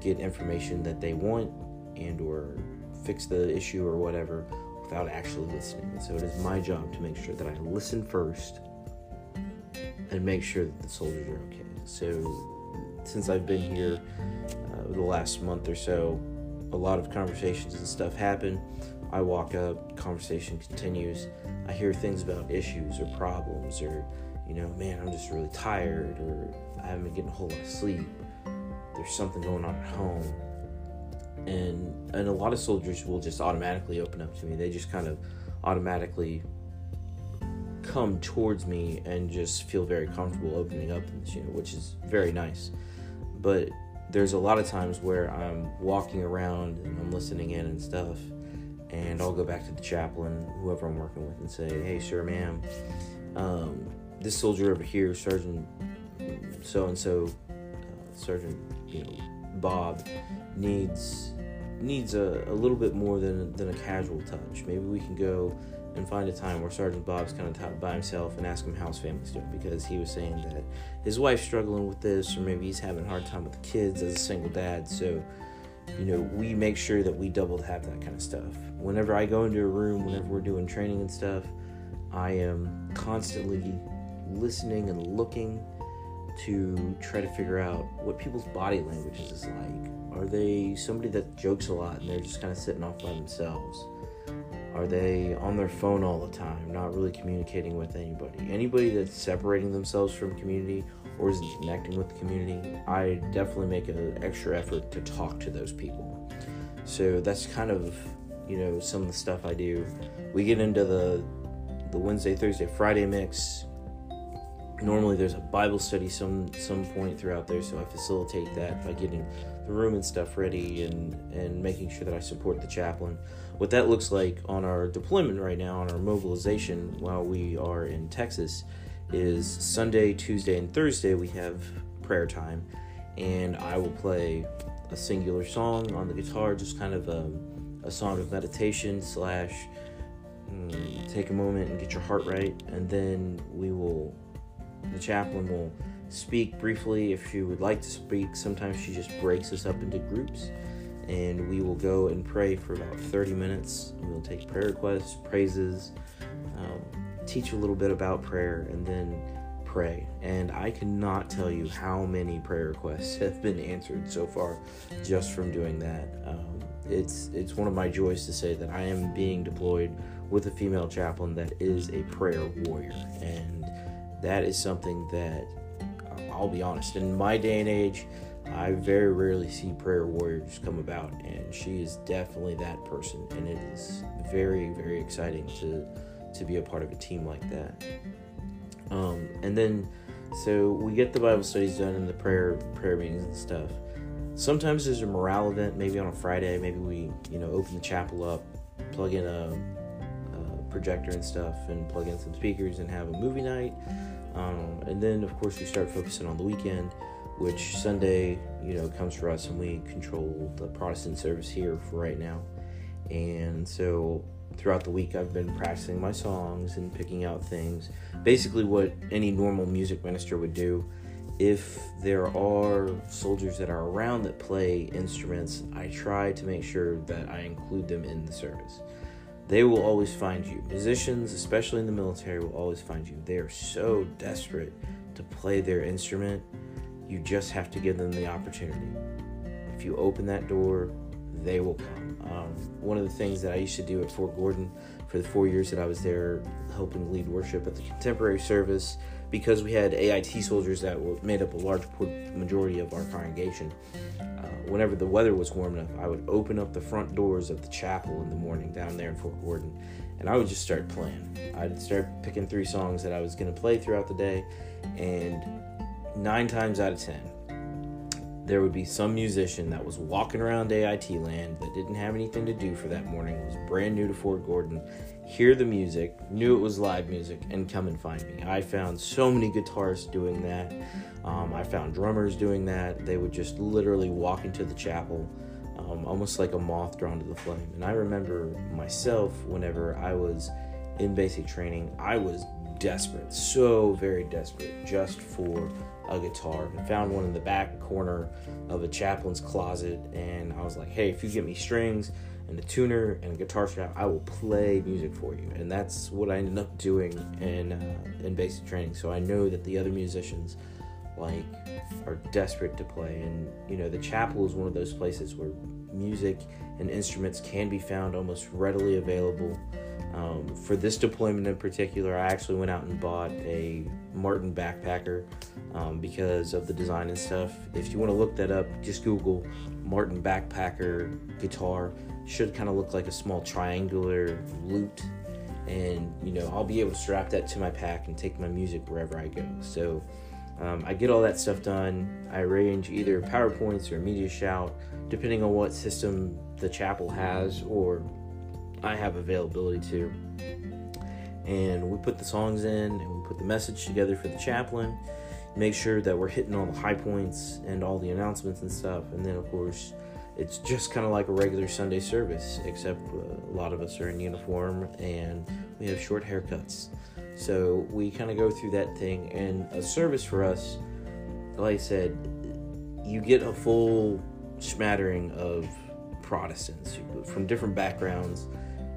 get 0.00 0.18
information 0.18 0.82
that 0.82 1.00
they 1.00 1.12
want 1.12 1.50
and 1.96 2.20
or 2.20 2.56
fix 3.04 3.26
the 3.26 3.54
issue 3.54 3.86
or 3.86 3.96
whatever 3.96 4.44
without 4.82 5.08
actually 5.08 5.46
listening. 5.52 5.98
So 6.00 6.14
it 6.14 6.22
is 6.22 6.42
my 6.42 6.60
job 6.60 6.92
to 6.92 7.00
make 7.00 7.16
sure 7.16 7.34
that 7.34 7.46
I 7.46 7.54
listen 7.60 8.04
first 8.04 8.60
and 10.10 10.24
make 10.24 10.42
sure 10.42 10.66
that 10.66 10.82
the 10.82 10.88
soldiers 10.88 11.28
are 11.28 11.40
okay. 11.46 11.64
So 11.84 12.60
since 13.04 13.28
I've 13.28 13.46
been 13.46 13.74
here 13.74 14.00
uh, 14.72 14.92
the 14.92 15.00
last 15.00 15.42
month 15.42 15.68
or 15.68 15.74
so, 15.74 16.20
a 16.72 16.76
lot 16.76 16.98
of 16.98 17.10
conversations 17.10 17.74
and 17.74 17.86
stuff 17.86 18.14
happen. 18.14 18.60
I 19.12 19.20
walk 19.20 19.54
up, 19.54 19.96
conversation 19.96 20.58
continues. 20.58 21.26
I 21.68 21.72
hear 21.72 21.92
things 21.92 22.22
about 22.22 22.50
issues 22.50 22.98
or 22.98 23.06
problems 23.16 23.82
or, 23.82 24.04
you 24.48 24.54
know, 24.54 24.68
man, 24.78 24.98
I'm 25.00 25.12
just 25.12 25.30
really 25.30 25.50
tired 25.52 26.18
or 26.18 26.54
I 26.82 26.86
haven't 26.86 27.04
been 27.04 27.14
getting 27.14 27.30
a 27.30 27.34
whole 27.34 27.48
lot 27.48 27.58
of 27.58 27.66
sleep. 27.66 28.06
There's 28.94 29.14
something 29.14 29.42
going 29.42 29.64
on 29.64 29.74
at 29.74 29.86
home 29.94 30.34
and 31.46 32.14
and 32.14 32.28
a 32.28 32.32
lot 32.32 32.52
of 32.52 32.58
soldiers 32.58 33.04
will 33.04 33.20
just 33.20 33.40
automatically 33.40 34.00
open 34.00 34.20
up 34.20 34.38
to 34.40 34.46
me. 34.46 34.56
They 34.56 34.70
just 34.70 34.90
kind 34.90 35.06
of 35.06 35.18
automatically 35.64 36.42
come 37.82 38.20
towards 38.20 38.66
me 38.66 39.02
and 39.04 39.30
just 39.30 39.64
feel 39.64 39.84
very 39.84 40.06
comfortable 40.06 40.56
opening 40.56 40.92
up 40.92 41.04
in 41.04 41.20
this 41.20 41.34
unit, 41.34 41.52
which 41.52 41.74
is 41.74 41.96
very 42.06 42.32
nice. 42.32 42.70
But 43.40 43.70
there's 44.10 44.34
a 44.34 44.38
lot 44.38 44.58
of 44.58 44.66
times 44.66 45.00
where 45.00 45.30
I'm 45.30 45.68
walking 45.80 46.22
around 46.22 46.78
and 46.78 46.98
I'm 47.00 47.10
listening 47.10 47.50
in 47.50 47.66
and 47.66 47.80
stuff, 47.80 48.18
and 48.90 49.20
I'll 49.20 49.32
go 49.32 49.44
back 49.44 49.66
to 49.66 49.72
the 49.72 49.80
chaplain, 49.80 50.48
whoever 50.62 50.86
I'm 50.86 50.96
working 50.96 51.26
with, 51.26 51.38
and 51.40 51.50
say, 51.50 51.82
"Hey, 51.82 51.98
sir, 51.98 52.22
ma'am, 52.22 52.62
um, 53.36 53.90
this 54.20 54.36
soldier 54.36 54.70
over 54.70 54.82
here, 54.82 55.14
Sergeant 55.14 55.66
so 56.62 56.86
and 56.86 56.96
so, 56.96 57.28
Sergeant, 58.14 58.56
you 58.86 59.04
know, 59.04 59.18
Bob, 59.56 60.06
needs 60.56 61.31
needs 61.82 62.14
a, 62.14 62.44
a 62.48 62.54
little 62.54 62.76
bit 62.76 62.94
more 62.94 63.18
than 63.18 63.52
than 63.54 63.70
a 63.70 63.74
casual 63.74 64.20
touch. 64.22 64.64
Maybe 64.66 64.78
we 64.78 65.00
can 65.00 65.14
go 65.14 65.56
and 65.94 66.08
find 66.08 66.28
a 66.28 66.32
time 66.32 66.62
where 66.62 66.70
Sergeant 66.70 67.04
Bob's 67.04 67.32
kind 67.32 67.54
of 67.54 67.80
by 67.80 67.92
himself 67.92 68.38
and 68.38 68.46
ask 68.46 68.64
him 68.64 68.74
how 68.74 68.88
his 68.88 68.98
family's 68.98 69.30
doing 69.30 69.48
because 69.52 69.84
he 69.84 69.98
was 69.98 70.10
saying 70.10 70.36
that 70.48 70.64
his 71.04 71.18
wife's 71.18 71.42
struggling 71.42 71.86
with 71.86 72.00
this, 72.00 72.36
or 72.36 72.40
maybe 72.40 72.66
he's 72.66 72.78
having 72.78 73.04
a 73.04 73.08
hard 73.08 73.26
time 73.26 73.44
with 73.44 73.52
the 73.52 73.68
kids 73.68 74.02
as 74.02 74.14
a 74.14 74.18
single 74.18 74.48
dad. 74.50 74.88
So, 74.88 75.22
you 75.98 76.04
know, 76.06 76.20
we 76.20 76.54
make 76.54 76.76
sure 76.76 77.02
that 77.02 77.14
we 77.14 77.28
double 77.28 77.60
have 77.60 77.84
that 77.84 78.00
kind 78.00 78.14
of 78.14 78.22
stuff. 78.22 78.56
Whenever 78.78 79.14
I 79.14 79.26
go 79.26 79.44
into 79.44 79.60
a 79.60 79.66
room, 79.66 80.06
whenever 80.06 80.26
we're 80.26 80.40
doing 80.40 80.66
training 80.66 81.00
and 81.00 81.10
stuff, 81.10 81.44
I 82.10 82.30
am 82.30 82.90
constantly 82.94 83.78
listening 84.30 84.88
and 84.88 85.06
looking 85.06 85.62
to 86.46 86.96
try 87.02 87.20
to 87.20 87.28
figure 87.28 87.58
out 87.58 87.84
what 88.02 88.18
people's 88.18 88.46
body 88.48 88.80
language 88.80 89.20
is 89.20 89.46
like. 89.46 90.01
Are 90.16 90.26
they 90.26 90.74
somebody 90.74 91.08
that 91.10 91.36
jokes 91.36 91.68
a 91.68 91.74
lot 91.74 92.00
and 92.00 92.08
they're 92.08 92.20
just 92.20 92.40
kind 92.40 92.52
of 92.52 92.58
sitting 92.58 92.82
off 92.82 92.98
by 93.02 93.10
themselves? 93.10 93.86
Are 94.74 94.86
they 94.86 95.34
on 95.34 95.56
their 95.56 95.68
phone 95.68 96.02
all 96.02 96.26
the 96.26 96.36
time, 96.36 96.72
not 96.72 96.94
really 96.94 97.12
communicating 97.12 97.76
with 97.76 97.94
anybody? 97.94 98.38
Anybody 98.50 98.90
that's 98.90 99.14
separating 99.14 99.72
themselves 99.72 100.14
from 100.14 100.38
community 100.38 100.84
or 101.18 101.30
isn't 101.30 101.60
connecting 101.60 101.98
with 101.98 102.08
the 102.08 102.14
community, 102.14 102.78
I 102.86 103.20
definitely 103.32 103.66
make 103.66 103.88
an 103.88 104.18
extra 104.22 104.58
effort 104.58 104.90
to 104.92 105.00
talk 105.02 105.38
to 105.40 105.50
those 105.50 105.72
people. 105.72 106.30
So 106.84 107.20
that's 107.20 107.46
kind 107.46 107.70
of, 107.70 107.94
you 108.48 108.56
know, 108.56 108.80
some 108.80 109.02
of 109.02 109.08
the 109.08 109.14
stuff 109.14 109.44
I 109.44 109.54
do. 109.54 109.86
We 110.32 110.44
get 110.44 110.58
into 110.58 110.84
the 110.84 111.22
the 111.90 111.98
Wednesday, 111.98 112.34
Thursday, 112.34 112.66
Friday 112.66 113.04
mix. 113.04 113.66
Normally 114.82 115.16
there's 115.16 115.34
a 115.34 115.38
Bible 115.38 115.78
study 115.78 116.08
some 116.08 116.52
some 116.54 116.84
point 116.86 117.18
throughout 117.18 117.46
there, 117.46 117.62
so 117.62 117.78
I 117.78 117.84
facilitate 117.84 118.52
that 118.54 118.84
by 118.84 118.92
getting 118.92 119.24
the 119.66 119.72
room 119.72 119.94
and 119.94 120.04
stuff 120.04 120.36
ready 120.36 120.82
and 120.84 121.14
and 121.32 121.62
making 121.62 121.88
sure 121.90 122.04
that 122.04 122.14
I 122.14 122.20
support 122.20 122.60
the 122.60 122.66
chaplain. 122.66 123.16
What 123.58 123.70
that 123.70 123.88
looks 123.88 124.10
like 124.10 124.38
on 124.46 124.64
our 124.64 124.88
deployment 124.88 125.40
right 125.40 125.58
now, 125.58 125.80
on 125.80 125.90
our 125.90 125.98
mobilization 125.98 126.96
while 126.98 127.24
we 127.24 127.56
are 127.56 127.86
in 127.86 128.08
Texas, 128.08 128.64
is 129.12 129.46
Sunday, 129.46 130.14
Tuesday, 130.14 130.58
and 130.58 130.72
Thursday 130.72 131.14
we 131.14 131.28
have 131.28 131.62
prayer 132.02 132.26
time, 132.26 132.66
and 133.16 133.56
I 133.58 133.76
will 133.76 133.90
play 133.90 134.44
a 134.90 134.96
singular 134.96 135.44
song 135.44 135.94
on 135.94 136.08
the 136.08 136.14
guitar, 136.14 136.54
just 136.54 136.78
kind 136.78 136.94
of 136.94 137.08
a, 137.08 137.30
a 137.84 137.90
song 137.90 138.18
of 138.20 138.32
meditation 138.32 139.00
slash 139.00 139.52
mm, 140.50 141.12
take 141.12 141.30
a 141.30 141.32
moment 141.32 141.70
and 141.70 141.80
get 141.80 141.92
your 141.92 142.02
heart 142.02 142.24
right, 142.26 142.54
and 142.68 142.88
then 142.88 143.40
we 143.52 143.70
will, 143.70 144.14
the 144.92 144.98
chaplain 144.98 145.48
will 145.48 145.72
speak 146.08 146.58
briefly 146.58 147.12
if 147.12 147.30
she 147.30 147.42
would 147.42 147.60
like 147.60 147.80
to 147.82 147.90
speak. 147.90 148.36
Sometimes 148.36 148.78
she 148.78 148.94
just 148.94 149.10
breaks 149.20 149.52
us 149.52 149.66
up 149.66 149.80
into 149.82 149.98
groups, 149.98 150.50
and 151.08 151.48
we 151.48 151.62
will 151.62 151.74
go 151.74 152.08
and 152.08 152.24
pray 152.24 152.56
for 152.56 152.74
about 152.74 152.96
30 152.96 153.32
minutes. 153.32 153.92
We 154.00 154.08
will 154.08 154.20
take 154.20 154.46
prayer 154.48 154.66
requests, 154.66 155.16
praises, 155.24 155.92
um, 156.58 156.80
teach 157.26 157.52
a 157.52 157.56
little 157.56 157.76
bit 157.76 157.90
about 157.90 158.22
prayer, 158.22 158.66
and 158.70 158.86
then 158.86 159.20
pray. 159.64 160.06
And 160.20 160.52
I 160.52 160.70
cannot 160.70 161.30
tell 161.30 161.50
you 161.50 161.68
how 161.68 162.04
many 162.04 162.40
prayer 162.40 162.68
requests 162.68 163.16
have 163.18 163.42
been 163.42 163.58
answered 163.58 164.10
so 164.10 164.26
far 164.26 164.58
just 165.02 165.32
from 165.32 165.50
doing 165.50 165.78
that. 165.78 166.08
Um, 166.26 166.60
it's 166.90 167.30
it's 167.32 167.54
one 167.54 167.68
of 167.68 167.74
my 167.74 167.88
joys 167.88 168.26
to 168.26 168.32
say 168.32 168.54
that 168.54 168.68
I 168.70 168.82
am 168.82 169.14
being 169.14 169.42
deployed 169.42 169.96
with 170.30 170.46
a 170.46 170.50
female 170.50 170.88
chaplain 170.88 171.34
that 171.36 171.52
is 171.60 171.90
a 171.90 172.02
prayer 172.04 172.44
warrior, 172.64 172.92
and 173.20 173.64
that 174.22 174.44
is 174.44 174.58
something 174.58 175.06
that 175.08 175.46
I'll 176.32 176.48
be 176.48 176.62
honest. 176.62 176.96
In 176.96 177.16
my 177.16 177.36
day 177.36 177.60
and 177.60 177.68
age, 177.68 178.06
I 178.54 178.72
very 178.72 179.12
rarely 179.12 179.50
see 179.50 179.72
prayer 179.72 180.06
warriors 180.06 180.60
come 180.64 180.78
about, 180.78 181.12
and 181.24 181.54
she 181.54 181.82
is 181.82 181.96
definitely 182.04 182.54
that 182.56 182.84
person, 182.84 183.26
and 183.32 183.48
it 183.48 183.58
is 183.72 184.04
very 184.30 184.70
very 184.70 185.00
exciting 185.00 185.46
to 185.60 185.86
to 186.34 186.44
be 186.44 186.56
a 186.56 186.62
part 186.62 186.82
of 186.82 186.90
a 186.90 186.96
team 186.96 187.26
like 187.26 187.48
that. 187.50 187.84
Um, 188.90 189.28
and 189.42 189.56
then, 189.56 189.88
so 190.44 190.72
we 190.72 190.92
get 190.92 191.12
the 191.12 191.20
Bible 191.20 191.42
studies 191.42 191.78
done 191.78 191.94
and 191.94 192.08
the 192.08 192.12
prayer 192.12 192.58
prayer 192.74 192.96
meetings 192.96 193.24
and 193.24 193.36
stuff. 193.36 193.70
Sometimes 194.34 194.86
there's 194.86 195.02
a 195.02 195.06
morale 195.06 195.50
event, 195.50 195.76
maybe 195.76 195.98
on 195.98 196.06
a 196.06 196.12
Friday. 196.12 196.58
Maybe 196.58 196.78
we, 196.78 197.10
you 197.30 197.38
know, 197.38 197.50
open 197.50 197.74
the 197.74 197.80
chapel 197.80 198.24
up, 198.24 198.42
plug 198.92 199.12
in 199.14 199.26
a, 199.26 199.52
a 200.34 200.62
projector 200.70 201.10
and 201.10 201.24
stuff, 201.24 201.54
and 201.68 201.88
plug 201.88 202.08
in 202.08 202.18
some 202.18 202.34
speakers 202.34 202.78
and 202.78 202.90
have 202.90 203.08
a 203.08 203.12
movie 203.12 203.42
night. 203.42 203.74
Um, 204.34 204.82
and 204.86 205.02
then, 205.02 205.22
of 205.24 205.34
course, 205.38 205.58
we 205.58 205.66
start 205.66 205.90
focusing 205.90 206.26
on 206.26 206.36
the 206.36 206.42
weekend, 206.42 206.92
which 207.38 207.76
Sunday, 207.76 208.38
you 208.64 208.74
know, 208.74 208.88
comes 208.88 209.14
for 209.14 209.30
us, 209.30 209.48
and 209.48 209.58
we 209.58 209.80
control 209.86 210.52
the 210.56 210.66
Protestant 210.66 211.18
service 211.18 211.50
here 211.50 211.78
for 211.90 211.96
right 211.96 212.18
now. 212.18 212.40
And 213.10 213.68
so 213.68 214.24
throughout 214.56 214.84
the 214.84 214.90
week 214.90 215.14
I've 215.14 215.32
been 215.32 215.54
practicing 215.56 216.00
my 216.00 216.12
songs 216.12 216.76
and 216.76 216.94
picking 216.94 217.24
out 217.24 217.44
things. 217.44 217.90
Basically, 218.22 218.64
what 218.64 218.92
any 219.10 219.30
normal 219.30 219.66
music 219.66 220.04
minister 220.04 220.38
would 220.38 220.54
do. 220.54 220.84
If 221.38 221.80
there 222.02 222.26
are 222.36 222.90
soldiers 223.08 223.58
that 223.58 223.68
are 223.68 223.88
around 223.88 224.22
that 224.22 224.38
play 224.38 224.82
instruments, 224.92 225.62
I 225.74 225.88
try 225.88 226.32
to 226.32 226.44
make 226.44 226.62
sure 226.62 227.00
that 227.02 227.28
I 227.30 227.40
include 227.40 227.88
them 227.88 228.04
in 228.04 228.24
the 228.24 228.32
service. 228.32 228.80
They 229.48 229.64
will 229.64 229.82
always 229.82 230.14
find 230.14 230.46
you. 230.46 230.62
Musicians, 230.68 231.32
especially 231.32 231.80
in 231.80 231.86
the 231.86 231.92
military, 231.92 232.38
will 232.38 232.56
always 232.56 232.80
find 232.80 233.06
you. 233.06 233.20
They 233.24 233.36
are 233.36 233.50
so 233.50 234.04
desperate 234.18 234.72
to 235.14 235.22
play 235.22 235.60
their 235.60 235.82
instrument. 235.82 236.42
You 237.08 237.18
just 237.18 237.50
have 237.52 237.70
to 237.72 237.78
give 237.78 237.98
them 237.98 238.12
the 238.12 238.26
opportunity. 238.26 238.88
If 239.76 239.84
you 239.84 239.96
open 239.96 240.24
that 240.26 240.48
door, 240.48 240.90
they 241.42 241.60
will 241.60 241.74
come. 241.74 242.16
Um, 242.30 242.54
one 242.80 242.96
of 242.96 243.04
the 243.04 243.10
things 243.10 243.42
that 243.42 243.52
I 243.52 243.56
used 243.56 243.76
to 243.76 243.82
do 243.82 244.02
at 244.02 244.10
Fort 244.10 244.36
Gordon 244.36 244.70
for 245.08 245.18
the 245.18 245.28
four 245.28 245.46
years 245.46 245.70
that 245.70 245.78
I 245.78 245.86
was 245.86 246.02
there 246.02 246.42
helping 246.74 247.12
lead 247.12 247.28
worship 247.28 247.66
at 247.66 247.76
the 247.76 247.82
contemporary 247.82 248.40
service, 248.40 248.96
because 249.30 249.62
we 249.62 249.72
had 249.72 249.94
AIT 249.94 250.26
soldiers 250.44 250.80
that 250.82 250.98
made 251.24 251.42
up 251.42 251.54
a 251.54 251.56
large 251.56 251.82
majority 252.34 252.80
of 252.80 252.92
our 252.92 253.04
congregation. 253.04 253.72
Uh, 254.20 254.24
whenever 254.66 254.94
the 254.94 255.06
weather 255.06 255.34
was 255.34 255.52
warm 255.52 255.78
enough, 255.78 255.90
I 255.98 256.06
would 256.06 256.24
open 256.28 256.58
up 256.58 256.72
the 256.72 256.80
front 256.80 257.14
doors 257.14 257.48
of 257.48 257.62
the 257.62 257.68
chapel 257.68 258.20
in 258.22 258.30
the 258.30 258.36
morning 258.36 258.72
down 258.72 258.96
there 258.96 259.10
in 259.10 259.16
Fort 259.16 259.40
Gordon, 259.42 259.72
and 260.18 260.28
I 260.28 260.36
would 260.36 260.48
just 260.48 260.62
start 260.62 260.86
playing. 260.88 261.54
I'd 261.56 261.80
start 261.80 262.22
picking 262.22 262.46
three 262.46 262.64
songs 262.64 263.02
that 263.02 263.12
I 263.12 263.20
was 263.20 263.34
going 263.34 263.52
to 263.52 263.58
play 263.58 263.78
throughout 263.78 264.06
the 264.06 264.14
day, 264.14 264.44
and 264.98 265.42
nine 266.16 266.46
times 266.46 266.78
out 266.78 266.92
of 266.92 266.98
ten, 266.98 267.22
there 268.44 268.60
would 268.60 268.72
be 268.72 268.84
some 268.84 269.14
musician 269.14 269.70
that 269.70 269.82
was 269.82 269.98
walking 269.98 270.40
around 270.40 270.72
AIT 270.72 271.10
land 271.10 271.56
that 271.60 271.72
didn't 271.74 271.94
have 271.94 272.14
anything 272.14 272.44
to 272.44 272.52
do 272.52 272.74
for 272.74 272.88
that 272.88 273.06
morning, 273.06 273.40
was 273.46 273.56
brand 273.68 273.94
new 273.94 274.08
to 274.08 274.14
Fort 274.14 274.44
Gordon, 274.44 274.82
hear 275.24 275.54
the 275.54 275.64
music, 275.64 276.18
knew 276.30 276.56
it 276.56 276.60
was 276.60 276.78
live 276.78 277.08
music, 277.08 277.40
and 277.50 277.70
come 277.70 277.88
and 277.88 278.00
find 278.00 278.22
me. 278.26 278.42
I 278.44 278.60
found 278.60 279.00
so 279.00 279.30
many 279.30 279.50
guitarists 279.50 280.10
doing 280.10 280.42
that. 280.42 280.72
Um, 281.24 281.54
I 281.54 281.62
found 281.62 281.94
drummers 281.94 282.36
doing 282.36 282.64
that. 282.66 283.06
They 283.06 283.16
would 283.16 283.32
just 283.32 283.58
literally 283.58 284.10
walk 284.10 284.44
into 284.44 284.64
the 284.64 284.74
chapel, 284.74 285.28
um, 285.78 286.04
almost 286.04 286.38
like 286.38 286.52
a 286.52 286.58
moth 286.58 286.98
drawn 286.98 287.18
to 287.18 287.24
the 287.24 287.34
flame. 287.34 287.70
And 287.74 287.84
I 287.84 287.92
remember 287.92 288.46
myself, 288.72 289.32
whenever 289.46 289.96
I 289.96 290.14
was 290.14 290.50
in 290.98 291.14
basic 291.14 291.46
training, 291.46 291.94
I 291.98 292.16
was 292.16 292.44
desperate, 292.78 293.32
so 293.32 293.92
very 293.94 294.24
desperate, 294.24 294.84
just 294.84 295.20
for 295.20 295.70
a 296.08 296.18
guitar. 296.18 296.68
I 296.76 296.82
found 296.82 297.12
one 297.12 297.24
in 297.24 297.32
the 297.32 297.40
back 297.40 297.78
corner 297.80 298.28
of 298.68 298.82
a 298.82 298.88
chaplain's 298.88 299.40
closet, 299.40 300.00
and 300.12 300.52
I 300.52 300.62
was 300.62 300.76
like, 300.76 300.88
"Hey, 300.88 301.08
if 301.10 301.22
you 301.22 301.30
get 301.30 301.46
me 301.46 301.54
strings 301.54 302.10
and 302.52 302.58
a 302.58 302.62
tuner 302.62 303.18
and 303.22 303.32
a 303.32 303.36
guitar 303.36 303.66
strap, 303.66 303.94
I 303.96 304.04
will 304.04 304.20
play 304.20 304.82
music 304.84 305.14
for 305.14 305.34
you." 305.34 305.50
And 305.54 305.70
that's 305.70 306.10
what 306.10 306.30
I 306.30 306.36
ended 306.36 306.58
up 306.58 306.76
doing 306.76 307.12
in 307.40 307.72
uh, 307.72 308.26
in 308.26 308.34
basic 308.34 308.66
training. 308.66 308.94
So 308.94 309.10
I 309.10 309.18
know 309.18 309.48
that 309.48 309.64
the 309.64 309.78
other 309.78 309.90
musicians 309.90 310.58
like 311.16 311.44
are 312.06 312.16
desperate 312.30 312.76
to 312.76 312.84
play, 312.84 313.22
and 313.22 313.50
you 313.70 313.76
know, 313.78 313.88
the 313.88 313.98
chapel 313.98 314.44
is 314.44 314.52
one 314.52 314.68
of 314.68 314.74
those 314.74 314.92
places 314.92 315.34
where 315.34 315.50
music 315.92 316.40
and 316.78 316.90
instruments 316.90 317.40
can 317.40 317.70
be 317.70 317.78
found 317.78 318.14
almost 318.14 318.48
readily 318.52 318.98
available. 318.98 319.58
Um, 320.14 320.54
for 320.54 320.76
this 320.76 320.98
deployment 320.98 321.46
in 321.46 321.56
particular, 321.56 322.18
I 322.18 322.26
actually 322.26 322.56
went 322.56 322.70
out 322.70 322.84
and 322.84 323.00
bought 323.00 323.30
a 323.30 323.86
Martin 324.14 324.54
backpacker 324.54 325.24
um, 325.74 326.00
because 326.00 326.52
of 326.52 326.66
the 326.66 326.74
design 326.74 327.08
and 327.08 327.16
stuff. 327.16 327.52
If 327.72 327.92
you 327.92 327.98
want 327.98 328.10
to 328.10 328.16
look 328.16 328.36
that 328.36 328.50
up, 328.50 328.66
just 328.82 329.04
Google 329.04 329.46
Martin 329.84 330.22
backpacker 330.22 331.18
guitar. 331.40 331.92
Should 332.26 332.54
kind 332.54 332.68
of 332.68 332.76
look 332.76 332.94
like 332.94 333.08
a 333.08 333.12
small 333.12 333.40
triangular 333.40 334.38
lute, 334.64 335.02
and 335.66 336.12
you 336.22 336.32
know 336.32 336.48
I'll 336.54 336.64
be 336.64 336.80
able 336.80 336.92
to 336.92 336.96
strap 336.96 337.30
that 337.30 337.48
to 337.48 337.58
my 337.58 337.70
pack 337.70 338.06
and 338.06 338.16
take 338.16 338.38
my 338.38 338.48
music 338.48 338.88
wherever 338.88 339.18
I 339.18 339.26
go. 339.26 339.44
So 339.60 340.02
um, 340.60 340.84
I 340.86 340.94
get 340.94 341.10
all 341.10 341.20
that 341.22 341.38
stuff 341.38 341.62
done. 341.62 342.28
I 342.32 342.40
arrange 342.40 342.90
either 342.90 343.20
PowerPoints 343.20 343.90
or 343.90 344.00
MediaShout, 344.00 344.72
depending 345.08 345.42
on 345.42 345.50
what 345.50 345.72
system 345.72 346.38
the 346.58 346.68
chapel 346.68 347.10
has 347.10 347.64
or 347.64 348.02
I 348.82 348.94
have 348.96 349.16
availability 349.16 349.80
to. 349.90 350.12
And 351.46 351.90
we 351.90 351.98
put 351.98 352.18
the 352.18 352.24
songs 352.24 352.64
in 352.64 352.92
and 352.92 353.20
we 353.20 353.26
put 353.26 353.38
the 353.38 353.44
message 353.44 353.86
together 353.86 354.14
for 354.14 354.28
the 354.28 354.38
chaplain, 354.38 354.96
make 355.56 355.74
sure 355.74 356.00
that 356.00 356.16
we're 356.16 356.28
hitting 356.28 356.54
all 356.54 356.66
the 356.66 356.78
high 356.78 356.94
points 356.94 357.60
and 357.66 357.84
all 357.84 357.98
the 357.98 358.10
announcements 358.10 358.62
and 358.62 358.72
stuff. 358.72 359.04
And 359.12 359.24
then, 359.24 359.36
of 359.36 359.50
course, 359.50 359.92
it's 360.36 360.58
just 360.58 360.90
kind 360.92 361.04
of 361.04 361.12
like 361.12 361.28
a 361.28 361.32
regular 361.32 361.68
Sunday 361.68 362.00
service, 362.00 362.60
except 362.64 363.06
uh, 363.08 363.50
a 363.50 363.52
lot 363.52 363.72
of 363.72 363.82
us 363.82 364.00
are 364.00 364.08
in 364.08 364.18
uniform 364.18 364.84
and 364.98 365.46
we 365.78 365.86
have 365.88 366.00
short 366.00 366.24
haircuts. 366.24 366.88
So 367.34 367.86
we 367.90 368.10
kind 368.10 368.30
of 368.30 368.36
go 368.36 368.50
through 368.50 368.70
that 368.72 368.96
thing. 368.96 369.30
And 369.32 369.66
a 369.72 369.82
service 369.82 370.24
for 370.24 370.42
us, 370.42 370.78
like 371.56 371.74
I 371.74 371.78
said, 371.78 372.16
you 373.04 373.20
get 373.20 373.42
a 373.42 373.52
full 373.52 374.22
smattering 374.58 375.32
of 375.32 375.68
Protestants 376.22 376.98
from 377.26 377.46
different 377.46 377.74
backgrounds 377.74 378.48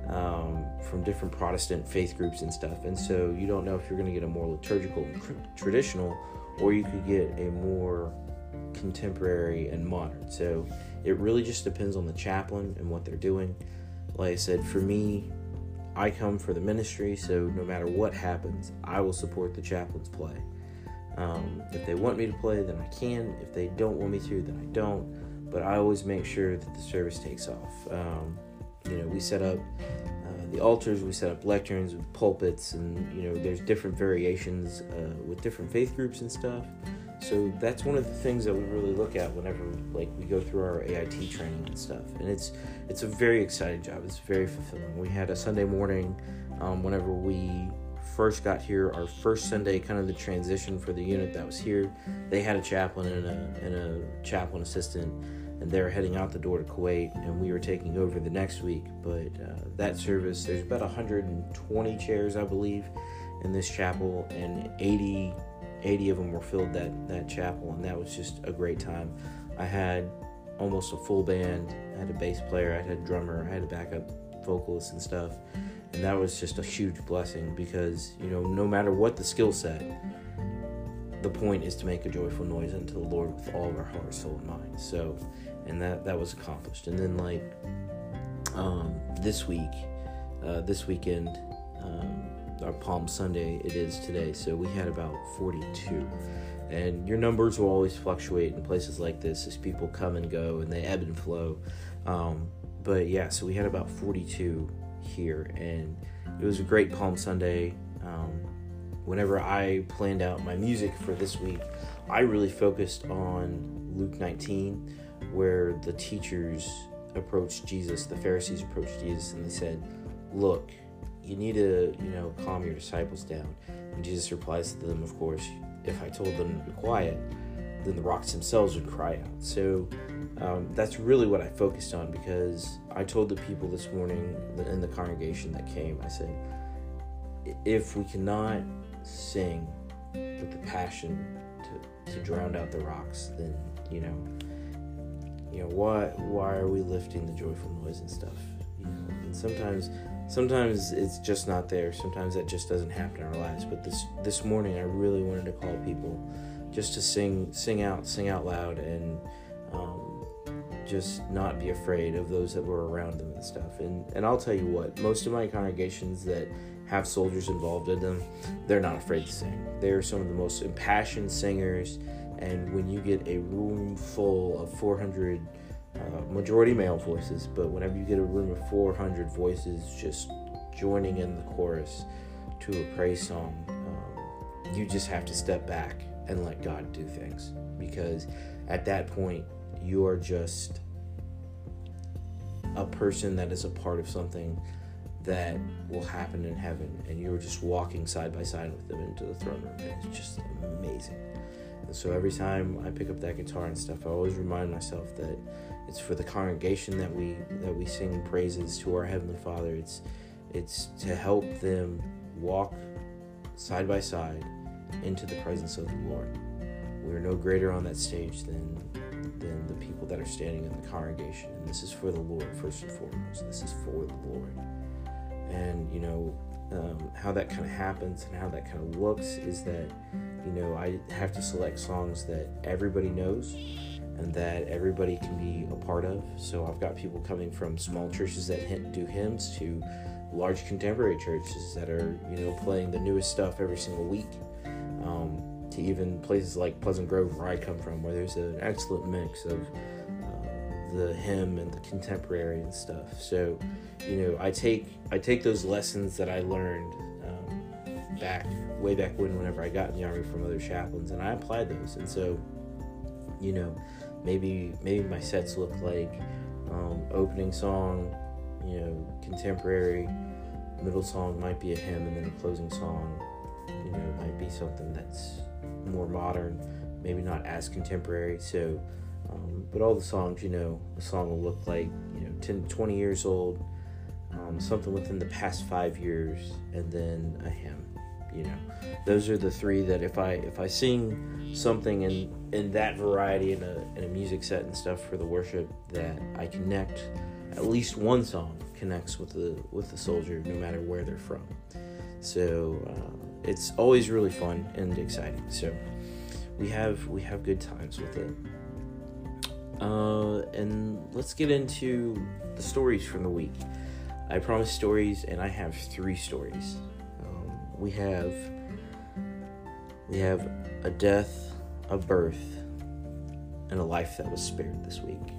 um, 0.09 0.65
from 0.81 1.03
different 1.03 1.35
Protestant 1.35 1.87
faith 1.87 2.15
groups 2.17 2.41
and 2.41 2.53
stuff. 2.53 2.85
And 2.85 2.97
so 2.97 3.35
you 3.37 3.47
don't 3.47 3.65
know 3.65 3.75
if 3.75 3.89
you're 3.89 3.97
going 3.97 4.13
to 4.13 4.17
get 4.17 4.23
a 4.23 4.27
more 4.27 4.47
liturgical, 4.47 5.03
and 5.03 5.47
traditional, 5.55 6.15
or 6.59 6.73
you 6.73 6.83
could 6.83 7.05
get 7.05 7.31
a 7.37 7.51
more 7.51 8.13
contemporary 8.73 9.69
and 9.69 9.85
modern. 9.85 10.29
So 10.31 10.67
it 11.03 11.17
really 11.17 11.43
just 11.43 11.63
depends 11.63 11.95
on 11.95 12.05
the 12.05 12.13
chaplain 12.13 12.75
and 12.79 12.89
what 12.89 13.05
they're 13.05 13.15
doing. 13.15 13.55
Like 14.15 14.33
I 14.33 14.35
said, 14.35 14.65
for 14.65 14.79
me, 14.79 15.31
I 15.95 16.09
come 16.09 16.37
for 16.37 16.53
the 16.53 16.59
ministry, 16.59 17.15
so 17.15 17.47
no 17.55 17.63
matter 17.63 17.87
what 17.87 18.13
happens, 18.13 18.71
I 18.83 18.99
will 19.01 19.13
support 19.13 19.53
the 19.53 19.61
chaplain's 19.61 20.09
play. 20.09 20.35
Um, 21.17 21.63
if 21.71 21.85
they 21.85 21.95
want 21.95 22.17
me 22.17 22.27
to 22.27 22.33
play, 22.33 22.61
then 22.63 22.77
I 22.77 22.87
can. 22.93 23.35
If 23.41 23.53
they 23.53 23.67
don't 23.67 23.95
want 23.97 24.11
me 24.11 24.19
to, 24.19 24.41
then 24.41 24.59
I 24.61 24.65
don't. 24.73 25.49
but 25.49 25.63
I 25.63 25.77
always 25.77 26.03
make 26.03 26.25
sure 26.25 26.57
that 26.57 26.73
the 26.75 26.81
service 26.81 27.19
takes 27.19 27.47
off. 27.47 27.91
Um, 27.91 28.37
you 28.89 28.97
know, 28.97 29.07
we 29.07 29.21
set 29.21 29.41
up 29.41 29.57
the 30.51 30.59
altars, 30.59 31.01
we 31.03 31.11
set 31.11 31.31
up 31.31 31.43
lecterns, 31.43 31.95
with 31.95 32.11
pulpits, 32.13 32.73
and 32.73 33.11
you 33.15 33.29
know, 33.29 33.35
there's 33.35 33.59
different 33.59 33.97
variations 33.97 34.81
uh, 34.81 35.13
with 35.25 35.41
different 35.41 35.71
faith 35.71 35.95
groups 35.95 36.21
and 36.21 36.31
stuff. 36.31 36.65
So 37.21 37.51
that's 37.59 37.85
one 37.85 37.97
of 37.97 38.05
the 38.05 38.13
things 38.13 38.45
that 38.45 38.53
we 38.53 38.63
really 38.65 38.93
look 38.93 39.15
at 39.15 39.33
whenever 39.33 39.63
like 39.93 40.09
we 40.17 40.25
go 40.25 40.39
through 40.39 40.63
our 40.63 40.83
AIT 40.83 41.31
training 41.31 41.63
and 41.65 41.77
stuff. 41.77 42.03
And 42.19 42.29
it's 42.29 42.51
it's 42.89 43.03
a 43.03 43.07
very 43.07 43.41
exciting 43.41 43.81
job. 43.81 44.03
It's 44.05 44.19
very 44.19 44.47
fulfilling. 44.47 44.97
We 44.97 45.09
had 45.09 45.29
a 45.29 45.35
Sunday 45.35 45.63
morning 45.63 46.15
um, 46.59 46.83
whenever 46.83 47.11
we 47.11 47.69
first 48.15 48.43
got 48.43 48.61
here, 48.61 48.91
our 48.91 49.07
first 49.07 49.49
Sunday, 49.49 49.79
kind 49.79 49.99
of 49.99 50.07
the 50.07 50.13
transition 50.13 50.77
for 50.77 50.93
the 50.93 51.03
unit 51.03 51.33
that 51.33 51.45
was 51.45 51.57
here. 51.57 51.91
They 52.29 52.41
had 52.41 52.55
a 52.55 52.61
chaplain 52.61 53.11
and 53.11 53.25
a 53.25 53.65
and 53.65 53.75
a 53.75 54.23
chaplain 54.23 54.61
assistant, 54.61 55.11
and 55.61 55.71
they're 55.71 55.89
heading 55.89 56.15
out 56.15 56.31
the 56.31 56.39
door 56.39 56.59
to 56.59 56.63
Kuwait, 56.63 57.15
and 57.15 57.39
we 57.39 57.51
were 57.51 57.59
taking 57.59 57.97
over 57.97 58.19
the 58.19 58.29
next 58.29 58.61
week. 58.61 58.83
But 59.01 59.41
uh, 59.41 59.65
that 59.77 59.97
service, 59.97 60.43
there's 60.43 60.63
about 60.63 60.81
120 60.81 61.97
chairs, 61.97 62.35
I 62.35 62.43
believe, 62.43 62.85
in 63.43 63.51
this 63.51 63.69
chapel, 63.69 64.27
and 64.31 64.69
80 64.79 65.33
80 65.85 66.09
of 66.09 66.17
them 66.17 66.31
were 66.31 66.41
filled 66.41 66.73
that 66.73 67.07
that 67.07 67.29
chapel, 67.29 67.71
and 67.71 67.83
that 67.83 67.97
was 67.97 68.15
just 68.15 68.39
a 68.43 68.51
great 68.51 68.79
time. 68.79 69.13
I 69.57 69.65
had 69.65 70.09
almost 70.57 70.93
a 70.93 70.97
full 70.97 71.23
band. 71.23 71.75
I 71.95 71.99
had 71.99 72.09
a 72.09 72.13
bass 72.13 72.41
player, 72.49 72.73
I 72.73 72.87
had 72.87 72.97
a 72.97 73.05
drummer, 73.05 73.47
I 73.49 73.53
had 73.53 73.63
a 73.63 73.67
backup 73.67 74.09
vocalist 74.45 74.91
and 74.91 75.01
stuff, 75.01 75.37
and 75.93 76.03
that 76.03 76.17
was 76.17 76.39
just 76.39 76.59
a 76.59 76.63
huge 76.63 77.05
blessing 77.05 77.55
because 77.55 78.13
you 78.19 78.29
know 78.29 78.41
no 78.41 78.67
matter 78.67 78.91
what 78.93 79.15
the 79.15 79.23
skill 79.23 79.53
set, 79.53 79.81
the 81.25 81.39
point 81.39 81.63
is 81.63 81.75
to 81.75 81.87
make 81.87 82.05
a 82.05 82.09
joyful 82.09 82.45
noise 82.45 82.75
unto 82.75 82.93
the 82.93 83.07
Lord 83.07 83.33
with 83.33 83.53
all 83.55 83.69
of 83.69 83.77
our 83.77 83.83
heart, 83.83 84.13
soul, 84.13 84.37
and 84.37 84.47
mind. 84.47 84.79
So, 84.79 85.17
and 85.65 85.81
that 85.81 86.05
that 86.05 86.19
was 86.19 86.33
accomplished. 86.33 86.85
And 86.85 86.99
then 86.99 87.17
like 87.17 87.43
um, 88.53 88.95
this 89.21 89.47
week, 89.47 89.73
uh, 90.45 90.61
this 90.61 90.87
weekend. 90.87 91.29
Um, 91.81 92.29
our 92.63 92.73
Palm 92.73 93.07
Sunday 93.07 93.59
it 93.65 93.73
is 93.73 93.99
today. 93.99 94.33
So 94.33 94.55
we 94.55 94.67
had 94.69 94.87
about 94.87 95.15
42. 95.37 96.07
And 96.69 97.07
your 97.07 97.17
numbers 97.17 97.59
will 97.59 97.69
always 97.69 97.97
fluctuate 97.97 98.53
in 98.53 98.63
places 98.63 98.99
like 98.99 99.19
this 99.19 99.45
as 99.45 99.57
people 99.57 99.87
come 99.89 100.15
and 100.15 100.31
go 100.31 100.59
and 100.59 100.71
they 100.71 100.81
ebb 100.81 101.01
and 101.01 101.17
flow. 101.17 101.57
Um, 102.05 102.47
but 102.83 103.07
yeah, 103.07 103.29
so 103.29 103.45
we 103.45 103.53
had 103.53 103.65
about 103.65 103.89
42 103.89 104.69
here, 105.01 105.51
and 105.55 105.97
it 106.41 106.45
was 106.45 106.59
a 106.59 106.63
great 106.63 106.91
Palm 106.91 107.17
Sunday. 107.17 107.73
Um, 108.03 108.54
whenever 109.05 109.39
I 109.39 109.83
planned 109.87 110.21
out 110.21 110.43
my 110.43 110.55
music 110.55 110.93
for 110.97 111.13
this 111.13 111.39
week, 111.39 111.61
I 112.09 112.19
really 112.19 112.49
focused 112.49 113.05
on 113.05 113.93
Luke 113.95 114.19
19, 114.19 114.99
where 115.31 115.73
the 115.83 115.93
teachers 115.93 116.69
approached 117.15 117.65
Jesus, 117.65 118.05
the 118.05 118.17
Pharisees 118.17 118.61
approached 118.61 118.99
Jesus, 118.99 119.33
and 119.33 119.45
they 119.45 119.49
said, 119.49 119.81
Look, 120.33 120.71
you 121.23 121.35
need 121.35 121.55
to, 121.55 121.95
you 122.01 122.09
know, 122.09 122.33
calm 122.43 122.63
your 122.63 122.73
disciples 122.73 123.23
down. 123.23 123.55
And 123.67 124.03
Jesus 124.03 124.31
replies 124.31 124.73
to 124.73 124.85
them, 124.85 125.01
of 125.01 125.17
course, 125.17 125.47
if 125.83 126.01
I 126.03 126.09
told 126.09 126.35
them 126.37 126.59
to 126.59 126.65
be 126.65 126.71
quiet, 126.73 127.17
then 127.83 127.95
the 127.95 128.01
rocks 128.01 128.31
themselves 128.31 128.75
would 128.75 128.87
cry 128.87 129.15
out. 129.15 129.29
So 129.39 129.87
um, 130.41 130.67
that's 130.73 130.99
really 130.99 131.25
what 131.25 131.41
I 131.41 131.47
focused 131.47 131.93
on 131.93 132.11
because 132.11 132.79
I 132.91 133.03
told 133.03 133.29
the 133.29 133.35
people 133.35 133.69
this 133.69 133.87
morning 133.93 134.35
in 134.57 134.81
the 134.81 134.87
congregation 134.87 135.51
that 135.53 135.65
came, 135.67 135.99
I 136.03 136.09
said, 136.09 136.35
if 137.63 137.95
we 137.95 138.03
cannot 138.03 138.61
sing 139.05 139.67
with 140.13 140.51
the 140.51 140.57
passion 140.69 141.39
to, 141.63 142.11
to 142.11 142.19
drown 142.23 142.55
out 142.55 142.71
the 142.71 142.79
rocks, 142.79 143.31
then, 143.37 143.55
you 143.89 144.01
know, 144.01 144.15
you 145.51 145.61
know, 145.61 145.69
why, 145.69 146.07
why 146.17 146.55
are 146.55 146.67
we 146.67 146.81
lifting 146.81 147.25
the 147.25 147.33
joyful 147.33 147.69
noise 147.83 147.99
and 147.99 148.09
stuff? 148.09 148.37
You 148.79 148.85
know, 148.85 149.07
and 149.23 149.35
sometimes 149.35 149.89
sometimes 150.27 150.91
it's 150.91 151.19
just 151.19 151.47
not 151.47 151.69
there. 151.69 151.93
Sometimes 151.93 152.35
that 152.35 152.47
just 152.47 152.69
doesn't 152.69 152.89
happen 152.89 153.21
in 153.21 153.27
our 153.27 153.35
lives. 153.35 153.65
But 153.65 153.83
this 153.83 154.05
this 154.23 154.43
morning, 154.43 154.77
I 154.77 154.81
really 154.81 155.23
wanted 155.23 155.45
to 155.45 155.51
call 155.53 155.75
people 155.85 156.19
just 156.71 156.93
to 156.95 157.01
sing 157.01 157.51
sing 157.51 157.81
out, 157.81 158.05
sing 158.05 158.29
out 158.29 158.45
loud, 158.45 158.79
and 158.79 159.19
um, 159.73 160.25
just 160.85 161.27
not 161.29 161.59
be 161.59 161.69
afraid 161.69 162.15
of 162.15 162.29
those 162.29 162.53
that 162.53 162.63
were 162.63 162.89
around 162.89 163.19
them 163.19 163.31
and 163.33 163.43
stuff. 163.43 163.79
And 163.79 164.05
and 164.13 164.25
I'll 164.25 164.39
tell 164.39 164.53
you 164.53 164.67
what, 164.67 164.99
most 164.99 165.25
of 165.25 165.33
my 165.33 165.47
congregations 165.47 166.23
that 166.25 166.47
have 166.87 167.07
soldiers 167.07 167.47
involved 167.49 167.89
in 167.89 167.99
them, 167.99 168.21
they're 168.67 168.79
not 168.79 168.95
afraid 168.95 169.25
to 169.25 169.31
sing. 169.31 169.65
They're 169.79 170.01
some 170.01 170.21
of 170.21 170.27
the 170.27 170.33
most 170.33 170.61
impassioned 170.61 171.31
singers. 171.31 171.99
And 172.39 172.73
when 172.73 172.89
you 172.89 173.01
get 173.01 173.27
a 173.27 173.39
room 173.39 173.95
full 173.95 174.61
of 174.61 174.71
400 174.79 175.41
uh, 175.95 175.99
majority 176.31 176.73
male 176.73 176.97
voices, 176.97 177.47
but 177.47 177.69
whenever 177.69 177.97
you 177.97 178.03
get 178.03 178.19
a 178.19 178.23
room 178.23 178.51
of 178.51 178.69
400 178.69 179.31
voices 179.31 179.99
just 179.99 180.29
joining 180.77 181.17
in 181.17 181.37
the 181.37 181.43
chorus 181.43 182.03
to 182.59 182.81
a 182.81 182.95
praise 182.95 183.25
song, 183.25 183.65
um, 183.69 184.75
you 184.75 184.85
just 184.85 185.07
have 185.07 185.25
to 185.25 185.33
step 185.33 185.65
back 185.65 186.03
and 186.27 186.43
let 186.43 186.61
God 186.61 186.91
do 186.91 187.07
things 187.07 187.53
because 187.77 188.27
at 188.67 188.83
that 188.85 189.07
point 189.07 189.45
you 189.81 190.05
are 190.05 190.17
just 190.17 190.81
a 192.75 192.85
person 192.85 193.35
that 193.35 193.51
is 193.51 193.63
a 193.63 193.69
part 193.69 193.99
of 193.99 194.09
something 194.09 194.59
that 195.25 195.57
will 195.89 196.03
happen 196.03 196.45
in 196.45 196.55
heaven 196.55 197.03
and 197.07 197.19
you're 197.19 197.37
just 197.37 197.63
walking 197.63 198.05
side 198.05 198.33
by 198.33 198.43
side 198.43 198.71
with 198.71 198.87
them 198.87 199.01
into 199.01 199.25
the 199.25 199.33
throne 199.35 199.61
room 199.61 199.73
and 199.79 200.05
it's 200.05 200.17
just 200.17 200.39
amazing 200.79 201.15
and 201.85 201.95
so 201.95 202.11
every 202.11 202.31
time 202.31 202.81
i 202.85 202.89
pick 202.89 203.09
up 203.09 203.19
that 203.19 203.37
guitar 203.37 203.65
and 203.65 203.77
stuff 203.77 204.05
i 204.05 204.09
always 204.09 204.35
remind 204.35 204.71
myself 204.71 205.15
that 205.15 205.37
it's 205.87 205.99
for 205.99 206.15
the 206.15 206.23
congregation 206.23 206.97
that 206.97 207.13
we 207.13 207.35
that 207.61 207.75
we 207.75 207.85
sing 207.85 208.21
praises 208.23 208.77
to 208.79 208.95
our 208.95 209.05
heavenly 209.05 209.37
Father. 209.37 209.75
It's 209.75 210.01
it's 210.53 210.87
to 210.99 211.15
help 211.15 211.59
them 211.59 212.01
walk 212.37 212.73
side 213.55 213.87
by 213.87 213.99
side 213.99 214.43
into 215.03 215.25
the 215.25 215.35
presence 215.41 215.77
of 215.77 215.87
the 215.87 216.09
Lord. 216.09 216.37
We 217.03 217.13
are 217.13 217.19
no 217.19 217.35
greater 217.35 217.71
on 217.71 217.83
that 217.83 217.97
stage 217.97 218.43
than 218.43 218.81
than 219.39 219.67
the 219.67 219.73
people 219.73 220.07
that 220.07 220.19
are 220.19 220.25
standing 220.25 220.65
in 220.65 220.81
the 220.81 220.87
congregation. 220.87 221.51
And 221.51 221.67
this 221.67 221.83
is 221.83 221.91
for 221.91 222.11
the 222.11 222.19
Lord 222.19 222.47
first 222.59 222.83
and 222.83 222.91
foremost. 222.91 223.45
This 223.45 223.61
is 223.61 223.73
for 223.83 224.05
the 224.05 224.15
Lord. 224.27 224.53
And 225.49 225.91
you 225.93 225.99
know 225.99 226.37
um, 226.71 227.11
how 227.15 227.31
that 227.31 227.49
kind 227.49 227.61
of 227.61 227.69
happens 227.69 228.23
and 228.23 228.35
how 228.35 228.49
that 228.49 228.65
kind 228.65 228.79
of 228.79 228.99
looks 228.99 229.37
is 229.37 229.63
that 229.63 229.89
you 230.45 230.51
know 230.51 230.75
I 230.75 230.99
have 231.13 231.31
to 231.33 231.41
select 231.41 231.79
songs 231.79 232.25
that 232.25 232.47
everybody 232.63 233.09
knows 233.09 233.53
and 234.17 234.33
that 234.33 234.67
everybody 234.67 235.17
can 235.17 235.37
be 235.37 235.71
a 235.71 235.75
part 235.75 236.05
of. 236.05 236.23
So 236.37 236.65
I've 236.65 236.79
got 236.79 236.95
people 236.95 237.19
coming 237.21 237.51
from 237.51 237.77
small 237.77 238.09
churches 238.09 238.47
that 238.47 238.91
do 238.91 239.05
hymns 239.05 239.57
to 239.57 239.81
large 240.31 240.65
contemporary 240.67 241.17
churches 241.17 241.73
that 241.75 241.89
are, 241.89 242.17
you 242.29 242.37
know, 242.37 242.53
playing 242.63 242.91
the 242.91 242.99
newest 242.99 243.31
stuff 243.31 243.59
every 243.59 243.77
single 243.77 244.05
week. 244.05 244.27
Um, 245.03 245.41
to 245.71 245.81
even 245.81 246.19
places 246.21 246.55
like 246.55 246.79
Pleasant 246.81 247.07
Grove, 247.07 247.37
where 247.37 247.47
I 247.47 247.57
come 247.57 247.77
from, 247.77 248.01
where 248.01 248.13
there's 248.13 248.37
an 248.37 248.57
excellent 248.61 249.07
mix 249.07 249.45
of 249.45 249.61
uh, 249.61 250.95
the 250.95 251.13
hymn 251.13 251.57
and 251.59 251.71
the 251.71 251.79
contemporary 251.81 252.61
and 252.61 252.73
stuff. 252.73 253.19
So, 253.19 253.59
you 254.07 254.17
know, 254.17 254.37
I 254.39 254.51
take 254.51 254.87
I 255.11 255.17
take 255.17 255.43
those 255.43 255.63
lessons 255.65 256.17
that 256.17 256.29
I 256.29 256.41
learned 256.41 256.93
um, 257.25 258.17
back 258.19 258.45
way 258.79 258.95
back 258.95 259.17
when, 259.17 259.37
whenever 259.37 259.63
I 259.63 259.69
got 259.69 259.89
in 259.89 259.95
the 259.95 260.03
army 260.03 260.23
from 260.23 260.43
other 260.43 260.59
chaplains, 260.59 261.11
and 261.11 261.21
I 261.21 261.31
applied 261.31 261.69
those. 261.69 261.95
And 261.95 262.07
so, 262.07 262.39
you 263.39 263.53
know, 263.53 263.75
maybe 264.23 264.73
maybe 264.83 265.03
my 265.07 265.19
sets 265.19 265.57
look 265.57 265.73
like 265.81 266.11
um, 266.71 267.01
opening 267.11 267.51
song, 267.51 268.15
you 268.65 268.79
know, 268.79 269.19
contemporary, 269.23 270.07
middle 270.83 271.03
song 271.03 271.39
might 271.39 271.59
be 271.59 271.73
a 271.73 271.77
hymn, 271.77 272.07
and 272.07 272.17
then 272.17 272.25
a 272.25 272.41
closing 272.41 272.69
song, 272.69 273.19
you 273.67 273.91
know, 273.91 274.13
might 274.19 274.37
be 274.39 274.49
something 274.49 274.93
that's 274.93 275.41
more 275.85 276.07
modern, 276.07 276.59
maybe 277.03 277.21
not 277.21 277.45
as 277.45 277.69
contemporary. 277.69 278.39
So, 278.39 278.81
um, 279.29 279.65
but 279.71 279.81
all 279.81 279.95
the 279.95 280.01
songs, 280.01 280.43
you 280.43 280.49
know, 280.49 280.79
a 280.97 281.01
song 281.01 281.29
will 281.29 281.41
look 281.41 281.67
like 281.67 281.89
you 282.15 282.21
know 282.21 282.33
10, 282.41 282.67
20 282.67 282.97
years 282.97 283.25
old, 283.25 283.63
um, 284.39 284.59
something 284.59 284.93
within 284.93 285.19
the 285.19 285.25
past 285.25 285.67
five 285.67 285.97
years, 285.97 286.53
and 286.73 286.91
then 286.91 287.41
a 287.45 287.49
hymn 287.49 287.81
you 288.33 288.43
know. 288.43 288.57
Those 289.05 289.29
are 289.29 289.37
the 289.37 289.49
three 289.49 289.81
that 289.83 290.03
if 290.03 290.17
i 290.17 290.33
if 290.33 290.59
i 290.59 290.67
sing 290.67 291.53
something 291.53 292.01
in 292.01 292.35
in 292.51 292.69
that 292.73 292.97
variety 292.97 293.53
in 293.53 293.63
a, 293.63 293.87
in 293.95 294.03
a 294.03 294.07
music 294.09 294.43
set 294.43 294.63
and 294.63 294.75
stuff 294.75 295.01
for 295.07 295.15
the 295.15 295.25
worship 295.25 295.71
that 295.93 296.19
i 296.37 296.45
connect 296.45 297.07
at 297.55 297.65
least 297.65 297.95
one 297.95 298.25
song 298.25 298.57
connects 298.77 299.19
with 299.19 299.31
the 299.31 299.55
with 299.71 299.89
the 299.89 299.97
soldier 299.97 300.41
no 300.45 300.55
matter 300.55 300.81
where 300.81 301.03
they're 301.03 301.17
from. 301.17 301.43
So 302.19 302.81
uh, 302.87 303.49
it's 303.49 303.71
always 303.77 304.09
really 304.09 304.31
fun 304.31 304.69
and 304.75 304.97
exciting. 304.97 305.49
So 305.49 305.73
we 306.57 306.69
have 306.69 307.07
we 307.07 307.21
have 307.21 307.43
good 307.43 307.61
times 307.61 307.99
with 307.99 308.17
it. 308.17 308.35
Uh, 309.81 310.39
and 310.53 311.03
let's 311.13 311.33
get 311.33 311.51
into 311.51 312.25
the 312.55 312.63
stories 312.63 313.05
from 313.05 313.23
the 313.23 313.29
week 313.29 313.53
i 314.29 314.39
promise 314.39 314.71
stories 314.71 315.23
and 315.23 315.41
i 315.41 315.47
have 315.47 315.75
three 315.75 316.15
stories 316.15 316.77
we 317.77 317.91
have 317.91 318.33
we 320.07 320.19
have 320.19 320.49
a 320.83 320.89
death, 320.91 321.51
a 321.89 321.97
birth, 321.97 322.59
and 323.69 323.79
a 323.79 323.83
life 323.83 324.17
that 324.17 324.29
was 324.29 324.41
spared 324.41 324.85
this 324.85 325.01
week. 325.01 325.33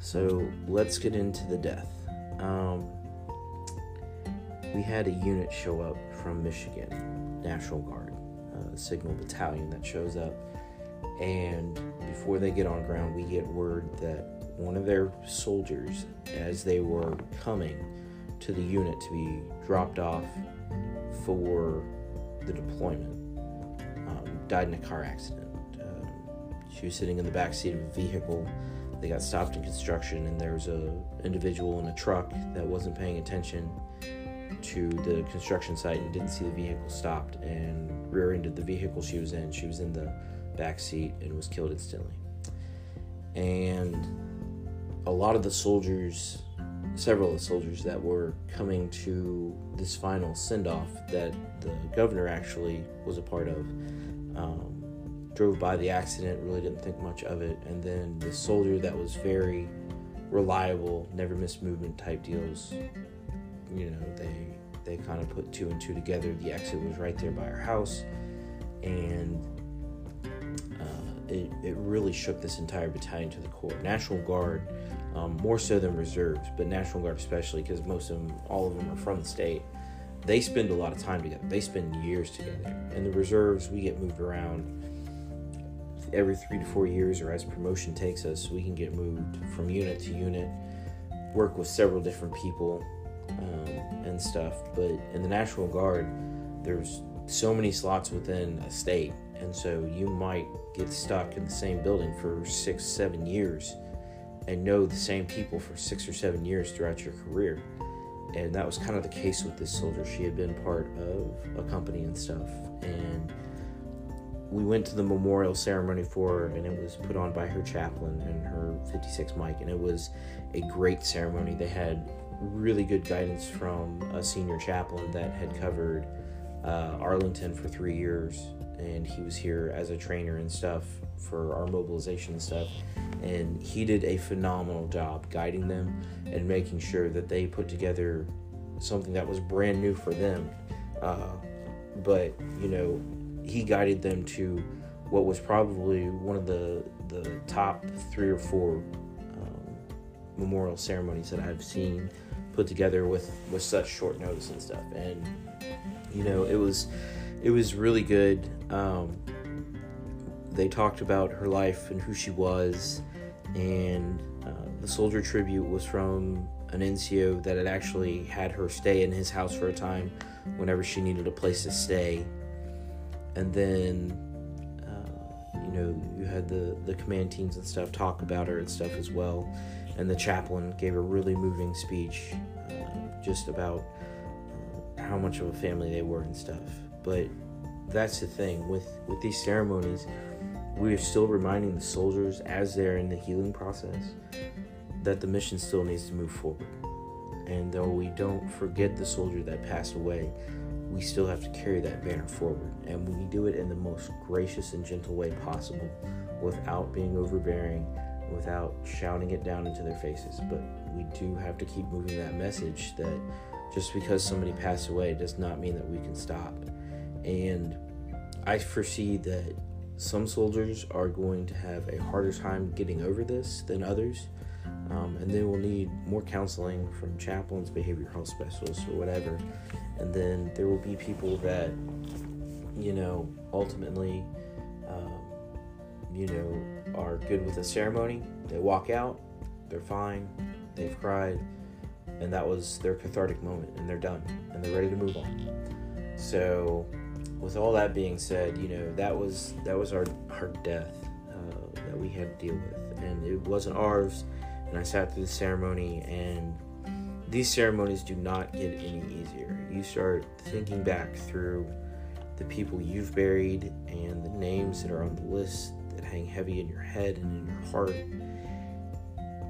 So 0.00 0.50
let's 0.66 0.96
get 0.98 1.14
into 1.14 1.44
the 1.46 1.58
death. 1.58 1.92
Um, 2.38 2.86
we 4.74 4.82
had 4.82 5.08
a 5.08 5.10
unit 5.10 5.52
show 5.52 5.82
up 5.82 5.96
from 6.22 6.42
Michigan, 6.42 7.42
National 7.42 7.80
Guard, 7.80 8.14
a 8.72 8.76
signal 8.76 9.12
battalion 9.14 9.68
that 9.70 9.84
shows 9.84 10.16
up. 10.16 10.32
And 11.20 11.74
before 12.00 12.38
they 12.38 12.50
get 12.50 12.66
on 12.66 12.84
ground, 12.86 13.14
we 13.14 13.24
get 13.24 13.46
word 13.46 13.94
that 13.98 14.37
one 14.58 14.76
of 14.76 14.84
their 14.84 15.12
soldiers, 15.26 16.04
as 16.34 16.64
they 16.64 16.80
were 16.80 17.16
coming 17.40 17.76
to 18.40 18.52
the 18.52 18.62
unit 18.62 19.00
to 19.00 19.10
be 19.12 19.66
dropped 19.66 19.98
off 19.98 20.24
for 21.24 21.84
the 22.44 22.52
deployment, 22.52 23.38
um, 24.08 24.38
died 24.48 24.68
in 24.68 24.74
a 24.74 24.78
car 24.78 25.04
accident. 25.04 25.48
Um, 25.80 26.08
she 26.76 26.86
was 26.86 26.94
sitting 26.94 27.18
in 27.18 27.24
the 27.24 27.30
back 27.30 27.54
seat 27.54 27.74
of 27.74 27.80
a 27.80 27.90
vehicle. 27.90 28.46
They 29.00 29.08
got 29.08 29.22
stopped 29.22 29.54
in 29.54 29.62
construction, 29.62 30.26
and 30.26 30.40
there 30.40 30.54
was 30.54 30.66
a 30.66 30.92
individual 31.24 31.78
in 31.78 31.86
a 31.86 31.94
truck 31.94 32.30
that 32.54 32.66
wasn't 32.66 32.98
paying 32.98 33.18
attention 33.18 33.70
to 34.60 34.88
the 34.88 35.24
construction 35.30 35.76
site 35.76 36.00
and 36.00 36.12
didn't 36.12 36.30
see 36.30 36.44
the 36.44 36.50
vehicle 36.50 36.88
stopped 36.88 37.36
and 37.36 38.12
rear-ended 38.12 38.56
the 38.56 38.62
vehicle 38.62 39.00
she 39.00 39.18
was 39.18 39.32
in. 39.34 39.52
She 39.52 39.66
was 39.66 39.78
in 39.78 39.92
the 39.92 40.12
back 40.56 40.80
seat 40.80 41.14
and 41.20 41.32
was 41.34 41.46
killed 41.46 41.70
instantly. 41.70 42.12
And 43.36 44.27
a 45.08 45.10
lot 45.10 45.34
of 45.34 45.42
the 45.42 45.50
soldiers, 45.50 46.42
several 46.94 47.28
of 47.28 47.38
the 47.38 47.44
soldiers 47.44 47.82
that 47.82 48.00
were 48.00 48.34
coming 48.46 48.90
to 48.90 49.56
this 49.76 49.96
final 49.96 50.34
send-off 50.34 50.90
that 51.10 51.34
the 51.62 51.70
governor 51.96 52.28
actually 52.28 52.84
was 53.06 53.16
a 53.16 53.22
part 53.22 53.48
of, 53.48 53.56
um, 54.36 55.30
drove 55.34 55.58
by 55.58 55.78
the 55.78 55.88
accident, 55.88 56.38
really 56.42 56.60
didn't 56.60 56.82
think 56.82 57.00
much 57.00 57.24
of 57.24 57.40
it, 57.40 57.58
and 57.66 57.82
then 57.82 58.18
the 58.18 58.30
soldier 58.30 58.78
that 58.78 58.94
was 58.96 59.14
very 59.14 59.66
reliable, 60.30 61.08
never 61.14 61.34
missed 61.34 61.62
movement 61.62 61.96
type 61.96 62.22
deals, 62.22 62.74
you 63.74 63.90
know, 63.90 64.14
they 64.14 64.54
they 64.84 64.96
kind 64.96 65.20
of 65.20 65.28
put 65.28 65.52
two 65.52 65.68
and 65.68 65.80
two 65.80 65.92
together. 65.92 66.34
The 66.40 66.52
exit 66.52 66.80
was 66.80 66.96
right 66.96 67.16
there 67.18 67.30
by 67.30 67.46
our 67.50 67.58
house, 67.58 68.04
and 68.82 69.44
uh, 70.80 71.32
it, 71.32 71.50
it 71.62 71.76
really 71.76 72.12
shook 72.12 72.40
this 72.40 72.58
entire 72.58 72.88
battalion 72.88 73.28
to 73.30 73.40
the 73.40 73.48
core. 73.48 73.74
National 73.82 74.18
Guard, 74.22 74.62
um, 75.14 75.36
more 75.38 75.58
so 75.58 75.78
than 75.78 75.96
reserves, 75.96 76.48
but 76.56 76.66
National 76.66 77.02
Guard 77.02 77.16
especially, 77.16 77.62
because 77.62 77.82
most 77.82 78.10
of 78.10 78.26
them, 78.26 78.36
all 78.48 78.66
of 78.66 78.76
them 78.76 78.90
are 78.90 78.96
from 78.96 79.22
the 79.22 79.28
state. 79.28 79.62
They 80.26 80.40
spend 80.40 80.70
a 80.70 80.74
lot 80.74 80.92
of 80.92 80.98
time 80.98 81.22
together. 81.22 81.42
They 81.48 81.60
spend 81.60 82.04
years 82.04 82.30
together. 82.30 82.76
And 82.94 83.06
the 83.06 83.10
reserves, 83.12 83.68
we 83.68 83.80
get 83.80 83.98
moved 83.98 84.20
around 84.20 84.84
every 86.12 86.36
three 86.36 86.58
to 86.58 86.64
four 86.64 86.86
years, 86.86 87.20
or 87.20 87.32
as 87.32 87.44
promotion 87.44 87.94
takes 87.94 88.24
us, 88.24 88.50
we 88.50 88.62
can 88.62 88.74
get 88.74 88.94
moved 88.94 89.36
from 89.54 89.70
unit 89.70 90.00
to 90.00 90.12
unit, 90.12 90.48
work 91.34 91.56
with 91.58 91.66
several 91.66 92.00
different 92.00 92.34
people 92.34 92.84
um, 93.30 94.04
and 94.04 94.20
stuff. 94.20 94.54
But 94.74 94.90
in 95.12 95.22
the 95.22 95.28
National 95.28 95.66
Guard, 95.66 96.06
there's 96.62 97.02
so 97.26 97.54
many 97.54 97.72
slots 97.72 98.10
within 98.10 98.58
a 98.60 98.70
state, 98.70 99.12
and 99.38 99.54
so 99.54 99.88
you 99.94 100.06
might 100.06 100.46
get 100.74 100.92
stuck 100.92 101.36
in 101.36 101.44
the 101.44 101.50
same 101.50 101.82
building 101.82 102.14
for 102.20 102.44
six, 102.44 102.84
seven 102.84 103.26
years 103.26 103.74
and 104.48 104.64
know 104.64 104.86
the 104.86 104.96
same 104.96 105.26
people 105.26 105.60
for 105.60 105.76
six 105.76 106.08
or 106.08 106.14
seven 106.14 106.42
years 106.42 106.72
throughout 106.72 107.04
your 107.04 107.12
career. 107.24 107.62
And 108.34 108.52
that 108.54 108.64
was 108.64 108.78
kind 108.78 108.96
of 108.96 109.02
the 109.02 109.08
case 109.10 109.44
with 109.44 109.58
this 109.58 109.70
soldier. 109.70 110.06
She 110.06 110.24
had 110.24 110.36
been 110.36 110.54
part 110.64 110.88
of 110.98 111.58
a 111.58 111.68
company 111.68 112.04
and 112.04 112.16
stuff. 112.16 112.48
And 112.82 113.30
we 114.50 114.64
went 114.64 114.86
to 114.86 114.96
the 114.96 115.02
memorial 115.02 115.54
ceremony 115.54 116.02
for 116.02 116.38
her, 116.38 116.46
and 116.46 116.66
it 116.66 116.82
was 116.82 116.96
put 116.96 117.14
on 117.14 117.32
by 117.32 117.46
her 117.46 117.60
chaplain 117.60 118.20
and 118.22 118.42
her 118.42 118.74
56 118.90 119.36
Mike. 119.36 119.60
And 119.60 119.68
it 119.68 119.78
was 119.78 120.10
a 120.54 120.60
great 120.62 121.04
ceremony. 121.04 121.54
They 121.54 121.68
had 121.68 122.10
really 122.40 122.84
good 122.84 123.04
guidance 123.04 123.46
from 123.46 124.00
a 124.14 124.22
senior 124.22 124.58
chaplain 124.58 125.10
that 125.10 125.34
had 125.34 125.54
covered 125.60 126.06
uh, 126.64 126.96
Arlington 127.00 127.54
for 127.54 127.68
three 127.68 127.96
years, 127.96 128.46
and 128.78 129.06
he 129.06 129.22
was 129.22 129.36
here 129.36 129.72
as 129.74 129.90
a 129.90 129.96
trainer 129.96 130.36
and 130.36 130.50
stuff 130.50 130.84
for 131.16 131.54
our 131.54 131.66
mobilization 131.66 132.38
stuff. 132.38 132.68
And 133.22 133.60
he 133.62 133.84
did 133.84 134.04
a 134.04 134.16
phenomenal 134.16 134.86
job 134.88 135.28
guiding 135.30 135.66
them 135.66 136.00
and 136.26 136.46
making 136.46 136.78
sure 136.78 137.08
that 137.10 137.28
they 137.28 137.46
put 137.46 137.68
together 137.68 138.26
something 138.80 139.12
that 139.12 139.26
was 139.26 139.40
brand 139.40 139.80
new 139.82 139.94
for 139.94 140.14
them. 140.14 140.48
Uh, 141.02 141.32
but 142.04 142.32
you 142.60 142.68
know, 142.68 143.00
he 143.44 143.62
guided 143.62 144.02
them 144.02 144.24
to 144.24 144.62
what 145.10 145.24
was 145.24 145.40
probably 145.40 146.04
one 146.10 146.36
of 146.36 146.46
the 146.46 146.84
the 147.08 147.40
top 147.46 147.84
three 148.12 148.28
or 148.28 148.38
four 148.38 148.76
um, 148.76 149.76
memorial 150.36 150.76
ceremonies 150.76 151.30
that 151.30 151.40
I've 151.40 151.64
seen 151.64 152.10
put 152.52 152.66
together 152.66 153.06
with 153.06 153.32
with 153.50 153.62
such 153.62 153.88
short 153.88 154.20
notice 154.20 154.50
and 154.50 154.60
stuff. 154.60 154.82
And 154.94 155.26
you 156.14 156.24
know, 156.24 156.44
it 156.44 156.56
was 156.56 156.88
it 157.42 157.50
was 157.50 157.74
really 157.74 158.02
good. 158.02 158.48
Um, 158.70 159.16
they 160.52 160.68
talked 160.68 161.00
about 161.00 161.30
her 161.30 161.46
life 161.46 161.90
and 161.90 162.00
who 162.00 162.14
she 162.14 162.30
was, 162.30 163.02
and 163.54 164.20
uh, 164.44 164.50
the 164.80 164.88
soldier 164.88 165.22
tribute 165.22 165.68
was 165.68 165.84
from 165.84 166.48
an 166.70 166.80
NCO 166.80 167.42
that 167.42 167.56
had 167.56 167.66
actually 167.66 168.24
had 168.24 168.50
her 168.52 168.68
stay 168.68 169.02
in 169.02 169.12
his 169.12 169.30
house 169.30 169.54
for 169.56 169.68
a 169.68 169.72
time 169.72 170.10
whenever 170.56 170.82
she 170.82 171.00
needed 171.00 171.26
a 171.26 171.30
place 171.30 171.62
to 171.62 171.70
stay. 171.70 172.26
And 173.36 173.54
then, 173.54 174.12
uh, 174.82 175.60
you 175.60 175.70
know, 175.70 176.02
you 176.18 176.24
had 176.24 176.48
the, 176.48 176.76
the 176.84 176.94
command 176.94 177.30
teams 177.30 177.56
and 177.56 177.66
stuff 177.66 177.92
talk 177.92 178.22
about 178.22 178.48
her 178.48 178.58
and 178.58 178.68
stuff 178.68 178.92
as 178.94 179.10
well 179.10 179.48
and 179.98 180.08
the 180.08 180.16
chaplain 180.16 180.72
gave 180.78 180.94
a 180.94 181.00
really 181.00 181.34
moving 181.34 181.74
speech 181.74 182.32
uh, 182.70 183.22
just 183.22 183.48
about 183.48 183.82
uh, 184.96 185.02
how 185.02 185.18
much 185.18 185.40
of 185.40 185.48
a 185.48 185.52
family 185.52 185.90
they 185.90 186.02
were 186.02 186.22
and 186.22 186.34
stuff. 186.34 186.62
But 187.02 187.28
that's 187.88 188.20
the 188.20 188.26
thing 188.26 188.68
with 188.68 188.86
with 189.06 189.20
these 189.20 189.42
ceremonies, 189.42 190.06
we 190.76 190.94
are 190.94 190.98
still 190.98 191.26
reminding 191.26 191.74
the 191.74 191.80
soldiers 191.80 192.40
as 192.40 192.74
they're 192.74 192.98
in 192.98 193.08
the 193.08 193.16
healing 193.16 193.52
process 193.52 194.14
that 195.02 195.20
the 195.20 195.26
mission 195.26 195.58
still 195.58 195.84
needs 195.84 196.06
to 196.08 196.14
move 196.14 196.30
forward. 196.30 196.66
And 197.46 197.72
though 197.72 197.88
we 197.88 198.08
don't 198.08 198.46
forget 198.48 198.96
the 198.96 199.06
soldier 199.06 199.42
that 199.44 199.64
passed 199.64 199.94
away, 199.94 200.30
we 200.90 201.00
still 201.00 201.26
have 201.26 201.42
to 201.42 201.48
carry 201.50 201.80
that 201.80 202.04
banner 202.04 202.28
forward. 202.28 202.72
And 202.86 203.08
we 203.08 203.24
do 203.26 203.46
it 203.46 203.56
in 203.56 203.68
the 203.68 203.74
most 203.74 204.10
gracious 204.26 204.74
and 204.74 204.84
gentle 204.84 205.14
way 205.14 205.30
possible 205.44 205.88
without 206.42 206.92
being 206.92 207.16
overbearing 207.16 207.86
without 208.30 208.74
shouting 208.84 209.30
it 209.30 209.44
down 209.44 209.66
into 209.66 209.82
their 209.82 209.96
faces. 209.96 210.40
But 210.48 210.60
we 210.92 211.04
do 211.18 211.34
have 211.36 211.58
to 211.58 211.64
keep 211.64 211.86
moving 211.86 212.16
that 212.18 212.34
message 212.34 212.94
that 212.96 213.18
just 213.74 213.92
because 213.94 214.24
somebody 214.24 214.52
passed 214.52 214.88
away 214.88 215.14
does 215.14 215.38
not 215.38 215.58
mean 215.58 215.74
that 215.74 215.88
we 215.88 215.98
can 215.98 216.14
stop. 216.14 216.54
And 217.24 217.76
I 218.46 218.58
foresee 218.58 219.16
that 219.18 219.54
some 219.96 220.26
soldiers 220.26 220.86
are 220.90 221.08
going 221.08 221.46
to 221.46 221.54
have 221.54 221.88
a 221.88 222.02
harder 222.02 222.32
time 222.32 222.72
getting 222.72 223.02
over 223.02 223.24
this 223.24 223.62
than 223.62 223.82
others. 223.82 224.28
Um, 224.90 225.18
and 225.20 225.30
they 225.30 225.42
will 225.42 225.58
need 225.58 225.90
more 226.06 226.22
counseling 226.22 226.90
from 226.94 227.16
chaplains, 227.18 227.70
behavioral 227.70 228.10
health 228.12 228.28
specialists, 228.28 228.84
or 228.88 228.96
whatever. 228.96 229.38
And 229.98 230.14
then 230.14 230.50
there 230.54 230.66
will 230.66 230.78
be 230.78 230.96
people 230.96 231.36
that, 231.38 231.70
you 232.78 232.92
know, 232.92 233.28
ultimately 233.52 234.24
you 236.18 236.26
know, 236.26 237.00
are 237.00 237.16
good 237.16 237.44
with 237.44 237.54
the 237.54 237.64
ceremony. 237.64 238.22
They 238.48 238.58
walk 238.58 238.90
out, 238.90 239.20
they're 239.68 239.80
fine, 239.80 240.28
they've 240.74 240.98
cried, 241.00 241.38
and 242.20 242.32
that 242.32 242.46
was 242.46 242.78
their 242.78 242.94
cathartic 242.94 243.42
moment, 243.42 243.70
and 243.76 243.88
they're 243.88 243.98
done, 243.98 244.22
and 244.52 244.64
they're 244.64 244.74
ready 244.74 244.90
to 244.90 244.96
move 244.96 245.16
on. 245.16 246.14
So, 246.16 246.86
with 247.40 247.56
all 247.56 247.72
that 247.72 247.94
being 247.94 248.18
said, 248.18 248.58
you 248.58 248.68
know, 248.68 248.92
that 248.94 249.16
was 249.16 249.54
that 249.64 249.78
was 249.78 249.92
our 249.92 250.04
our 250.30 250.48
death 250.62 250.94
uh, 251.30 251.80
that 251.86 251.98
we 251.98 252.08
had 252.08 252.38
to 252.38 252.46
deal 252.46 252.54
with, 252.54 252.98
and 253.02 253.24
it 253.24 253.40
wasn't 253.42 253.76
ours. 253.76 254.24
And 254.68 254.78
I 254.78 254.82
sat 254.82 255.14
through 255.14 255.24
the 255.24 255.28
ceremony, 255.28 256.02
and 256.02 256.54
these 257.28 257.48
ceremonies 257.48 258.02
do 258.02 258.14
not 258.14 258.52
get 258.52 258.74
any 258.74 259.02
easier. 259.06 259.66
You 259.70 259.82
start 259.82 260.26
thinking 260.44 260.82
back 260.82 261.14
through 261.14 261.66
the 262.36 262.44
people 262.44 262.80
you've 262.80 263.14
buried 263.14 263.72
and 263.86 264.24
the 264.24 264.30
names 264.30 264.82
that 264.82 264.92
are 264.92 265.02
on 265.02 265.16
the 265.16 265.22
list 265.22 265.72
that 265.94 266.04
hang 266.04 266.26
heavy 266.26 266.60
in 266.60 266.68
your 266.68 266.80
head 266.80 267.16
and 267.16 267.48
in 267.48 267.54
your 267.54 267.70
heart. 267.70 267.94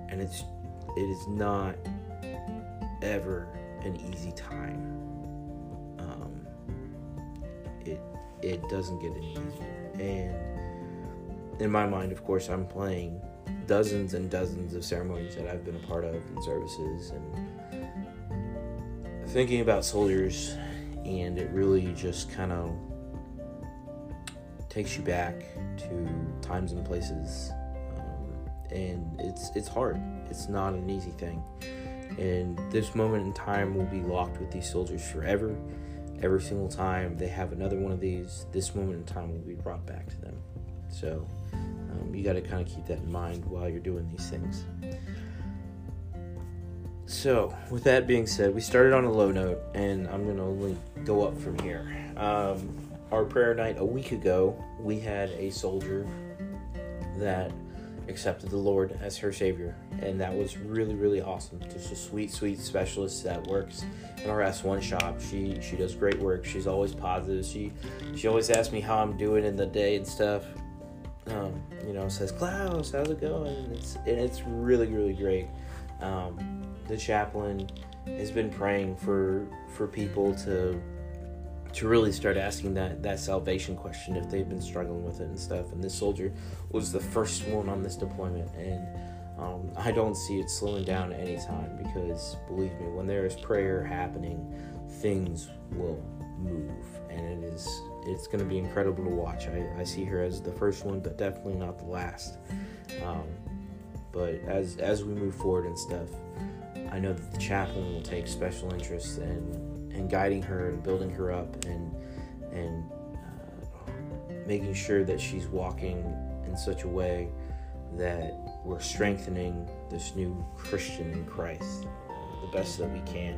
And 0.08 0.20
it's 0.20 0.44
it 0.96 1.02
is 1.02 1.28
not 1.28 1.76
ever 3.02 3.46
an 3.82 3.96
easy 4.12 4.32
time. 4.32 4.97
It 8.42 8.66
doesn't 8.68 8.98
get 9.00 9.12
any 9.12 9.32
easier. 9.32 9.90
And 10.00 11.60
in 11.60 11.70
my 11.70 11.86
mind, 11.86 12.12
of 12.12 12.24
course, 12.24 12.48
I'm 12.48 12.66
playing 12.66 13.20
dozens 13.66 14.14
and 14.14 14.30
dozens 14.30 14.74
of 14.74 14.84
ceremonies 14.84 15.36
that 15.36 15.46
I've 15.46 15.64
been 15.64 15.76
a 15.76 15.86
part 15.86 16.04
of 16.04 16.14
and 16.14 16.44
services 16.44 17.10
and 17.10 17.88
thinking 19.28 19.60
about 19.60 19.84
soldiers 19.84 20.56
and 21.04 21.38
it 21.38 21.50
really 21.50 21.92
just 21.94 22.30
kind 22.30 22.52
of 22.52 22.74
takes 24.68 24.96
you 24.96 25.02
back 25.02 25.42
to 25.78 26.08
times 26.42 26.72
and 26.72 26.84
places, 26.84 27.50
um, 27.96 28.50
and 28.70 29.20
it's 29.20 29.50
it's 29.54 29.68
hard. 29.68 30.00
It's 30.28 30.48
not 30.48 30.74
an 30.74 30.90
easy 30.90 31.12
thing, 31.12 31.42
and 32.18 32.58
this 32.70 32.94
moment 32.94 33.26
in 33.26 33.32
time 33.32 33.74
will 33.74 33.86
be 33.86 34.00
locked 34.00 34.38
with 34.38 34.50
these 34.50 34.70
soldiers 34.70 35.02
forever. 35.10 35.56
Every 36.22 36.40
single 36.40 36.68
time 36.68 37.16
they 37.16 37.28
have 37.28 37.52
another 37.52 37.76
one 37.76 37.92
of 37.92 38.00
these, 38.00 38.46
this 38.52 38.74
moment 38.74 38.98
in 38.98 39.04
time 39.04 39.30
will 39.30 39.38
be 39.38 39.54
brought 39.54 39.86
back 39.86 40.08
to 40.08 40.20
them. 40.20 40.36
So 40.90 41.26
um, 41.52 42.14
you 42.14 42.24
got 42.24 42.34
to 42.34 42.40
kind 42.40 42.66
of 42.66 42.72
keep 42.72 42.86
that 42.86 42.98
in 42.98 43.10
mind 43.10 43.44
while 43.44 43.68
you're 43.68 43.80
doing 43.80 44.08
these 44.10 44.28
things. 44.28 44.64
So, 47.06 47.56
with 47.70 47.84
that 47.84 48.06
being 48.06 48.26
said, 48.26 48.54
we 48.54 48.60
started 48.60 48.92
on 48.92 49.04
a 49.04 49.10
low 49.10 49.30
note, 49.30 49.62
and 49.72 50.06
I'm 50.08 50.24
going 50.24 50.36
to 50.36 50.42
only 50.42 50.76
go 51.06 51.26
up 51.26 51.38
from 51.40 51.58
here. 51.60 51.90
Um, 52.18 52.78
our 53.10 53.24
prayer 53.24 53.54
night 53.54 53.76
a 53.78 53.84
week 53.84 54.12
ago, 54.12 54.62
we 54.78 55.00
had 55.00 55.30
a 55.30 55.48
soldier 55.48 56.06
that 57.16 57.50
accepted 58.08 58.50
the 58.50 58.56
Lord 58.56 58.98
as 59.02 59.16
her 59.18 59.32
Savior, 59.32 59.76
and 60.00 60.20
that 60.20 60.34
was 60.34 60.56
really, 60.56 60.94
really 60.94 61.20
awesome. 61.20 61.60
Just 61.70 61.92
a 61.92 61.96
sweet, 61.96 62.32
sweet 62.32 62.58
specialist 62.58 63.24
that 63.24 63.46
works 63.46 63.84
in 64.22 64.30
our 64.30 64.40
S1 64.40 64.82
shop. 64.82 65.20
She 65.20 65.60
she 65.60 65.76
does 65.76 65.94
great 65.94 66.18
work. 66.18 66.44
She's 66.44 66.66
always 66.66 66.94
positive. 66.94 67.44
She 67.44 67.72
she 68.16 68.28
always 68.28 68.50
asks 68.50 68.72
me 68.72 68.80
how 68.80 68.98
I'm 68.98 69.16
doing 69.16 69.44
in 69.44 69.56
the 69.56 69.66
day 69.66 69.96
and 69.96 70.06
stuff. 70.06 70.44
Um, 71.26 71.62
you 71.86 71.92
know, 71.92 72.08
says 72.08 72.32
Klaus, 72.32 72.92
how's 72.92 73.10
it 73.10 73.20
going? 73.20 73.54
And 73.54 73.72
it's 73.72 73.96
and 73.96 74.18
it's 74.18 74.42
really, 74.42 74.86
really 74.86 75.12
great. 75.12 75.46
Um, 76.00 76.62
the 76.86 76.96
chaplain 76.96 77.68
has 78.06 78.30
been 78.30 78.50
praying 78.50 78.96
for 78.96 79.46
for 79.74 79.86
people 79.86 80.34
to 80.36 80.80
to 81.72 81.88
really 81.88 82.12
start 82.12 82.36
asking 82.36 82.74
that 82.74 83.02
that 83.02 83.18
salvation 83.18 83.76
question 83.76 84.16
if 84.16 84.30
they've 84.30 84.48
been 84.48 84.60
struggling 84.60 85.04
with 85.04 85.20
it 85.20 85.24
and 85.24 85.38
stuff. 85.38 85.72
And 85.72 85.82
this 85.82 85.94
soldier 85.94 86.32
was 86.70 86.92
the 86.92 87.00
first 87.00 87.46
one 87.48 87.68
on 87.68 87.82
this 87.82 87.96
deployment, 87.96 88.50
and 88.56 88.86
um, 89.38 89.70
I 89.76 89.92
don't 89.92 90.16
see 90.16 90.40
it 90.40 90.50
slowing 90.50 90.84
down 90.84 91.12
anytime 91.12 91.76
because 91.76 92.36
believe 92.46 92.72
me, 92.80 92.88
when 92.88 93.06
there 93.06 93.26
is 93.26 93.36
prayer 93.36 93.84
happening, 93.84 94.52
things 95.00 95.48
will 95.72 96.02
move, 96.38 96.84
and 97.10 97.44
it 97.44 97.52
is 97.52 97.68
it's 98.06 98.26
going 98.26 98.38
to 98.38 98.44
be 98.44 98.58
incredible 98.58 99.04
to 99.04 99.10
watch. 99.10 99.46
I, 99.48 99.68
I 99.78 99.84
see 99.84 100.04
her 100.04 100.22
as 100.22 100.40
the 100.40 100.52
first 100.52 100.84
one, 100.84 101.00
but 101.00 101.18
definitely 101.18 101.54
not 101.54 101.78
the 101.78 101.84
last. 101.84 102.38
Um, 103.04 103.26
but 104.12 104.34
as 104.46 104.76
as 104.78 105.04
we 105.04 105.14
move 105.14 105.34
forward 105.34 105.66
and 105.66 105.78
stuff, 105.78 106.08
I 106.90 106.98
know 106.98 107.12
that 107.12 107.32
the 107.32 107.38
chaplain 107.38 107.92
will 107.92 108.02
take 108.02 108.26
special 108.26 108.72
interest 108.72 109.18
in, 109.18 109.77
in 109.98 110.08
guiding 110.08 110.42
her 110.42 110.70
and 110.70 110.82
building 110.82 111.10
her 111.10 111.32
up 111.32 111.64
and 111.64 111.94
and 112.52 112.90
uh, 113.14 113.90
making 114.46 114.72
sure 114.72 115.04
that 115.04 115.20
she's 115.20 115.46
walking 115.48 115.98
in 116.46 116.56
such 116.56 116.84
a 116.84 116.88
way 116.88 117.28
that 117.96 118.32
we're 118.64 118.80
strengthening 118.80 119.68
this 119.90 120.14
new 120.14 120.44
Christian 120.56 121.12
in 121.12 121.24
Christ 121.26 121.86
uh, 122.08 122.40
the 122.40 122.52
best 122.56 122.78
that 122.78 122.90
we 122.90 123.00
can, 123.00 123.36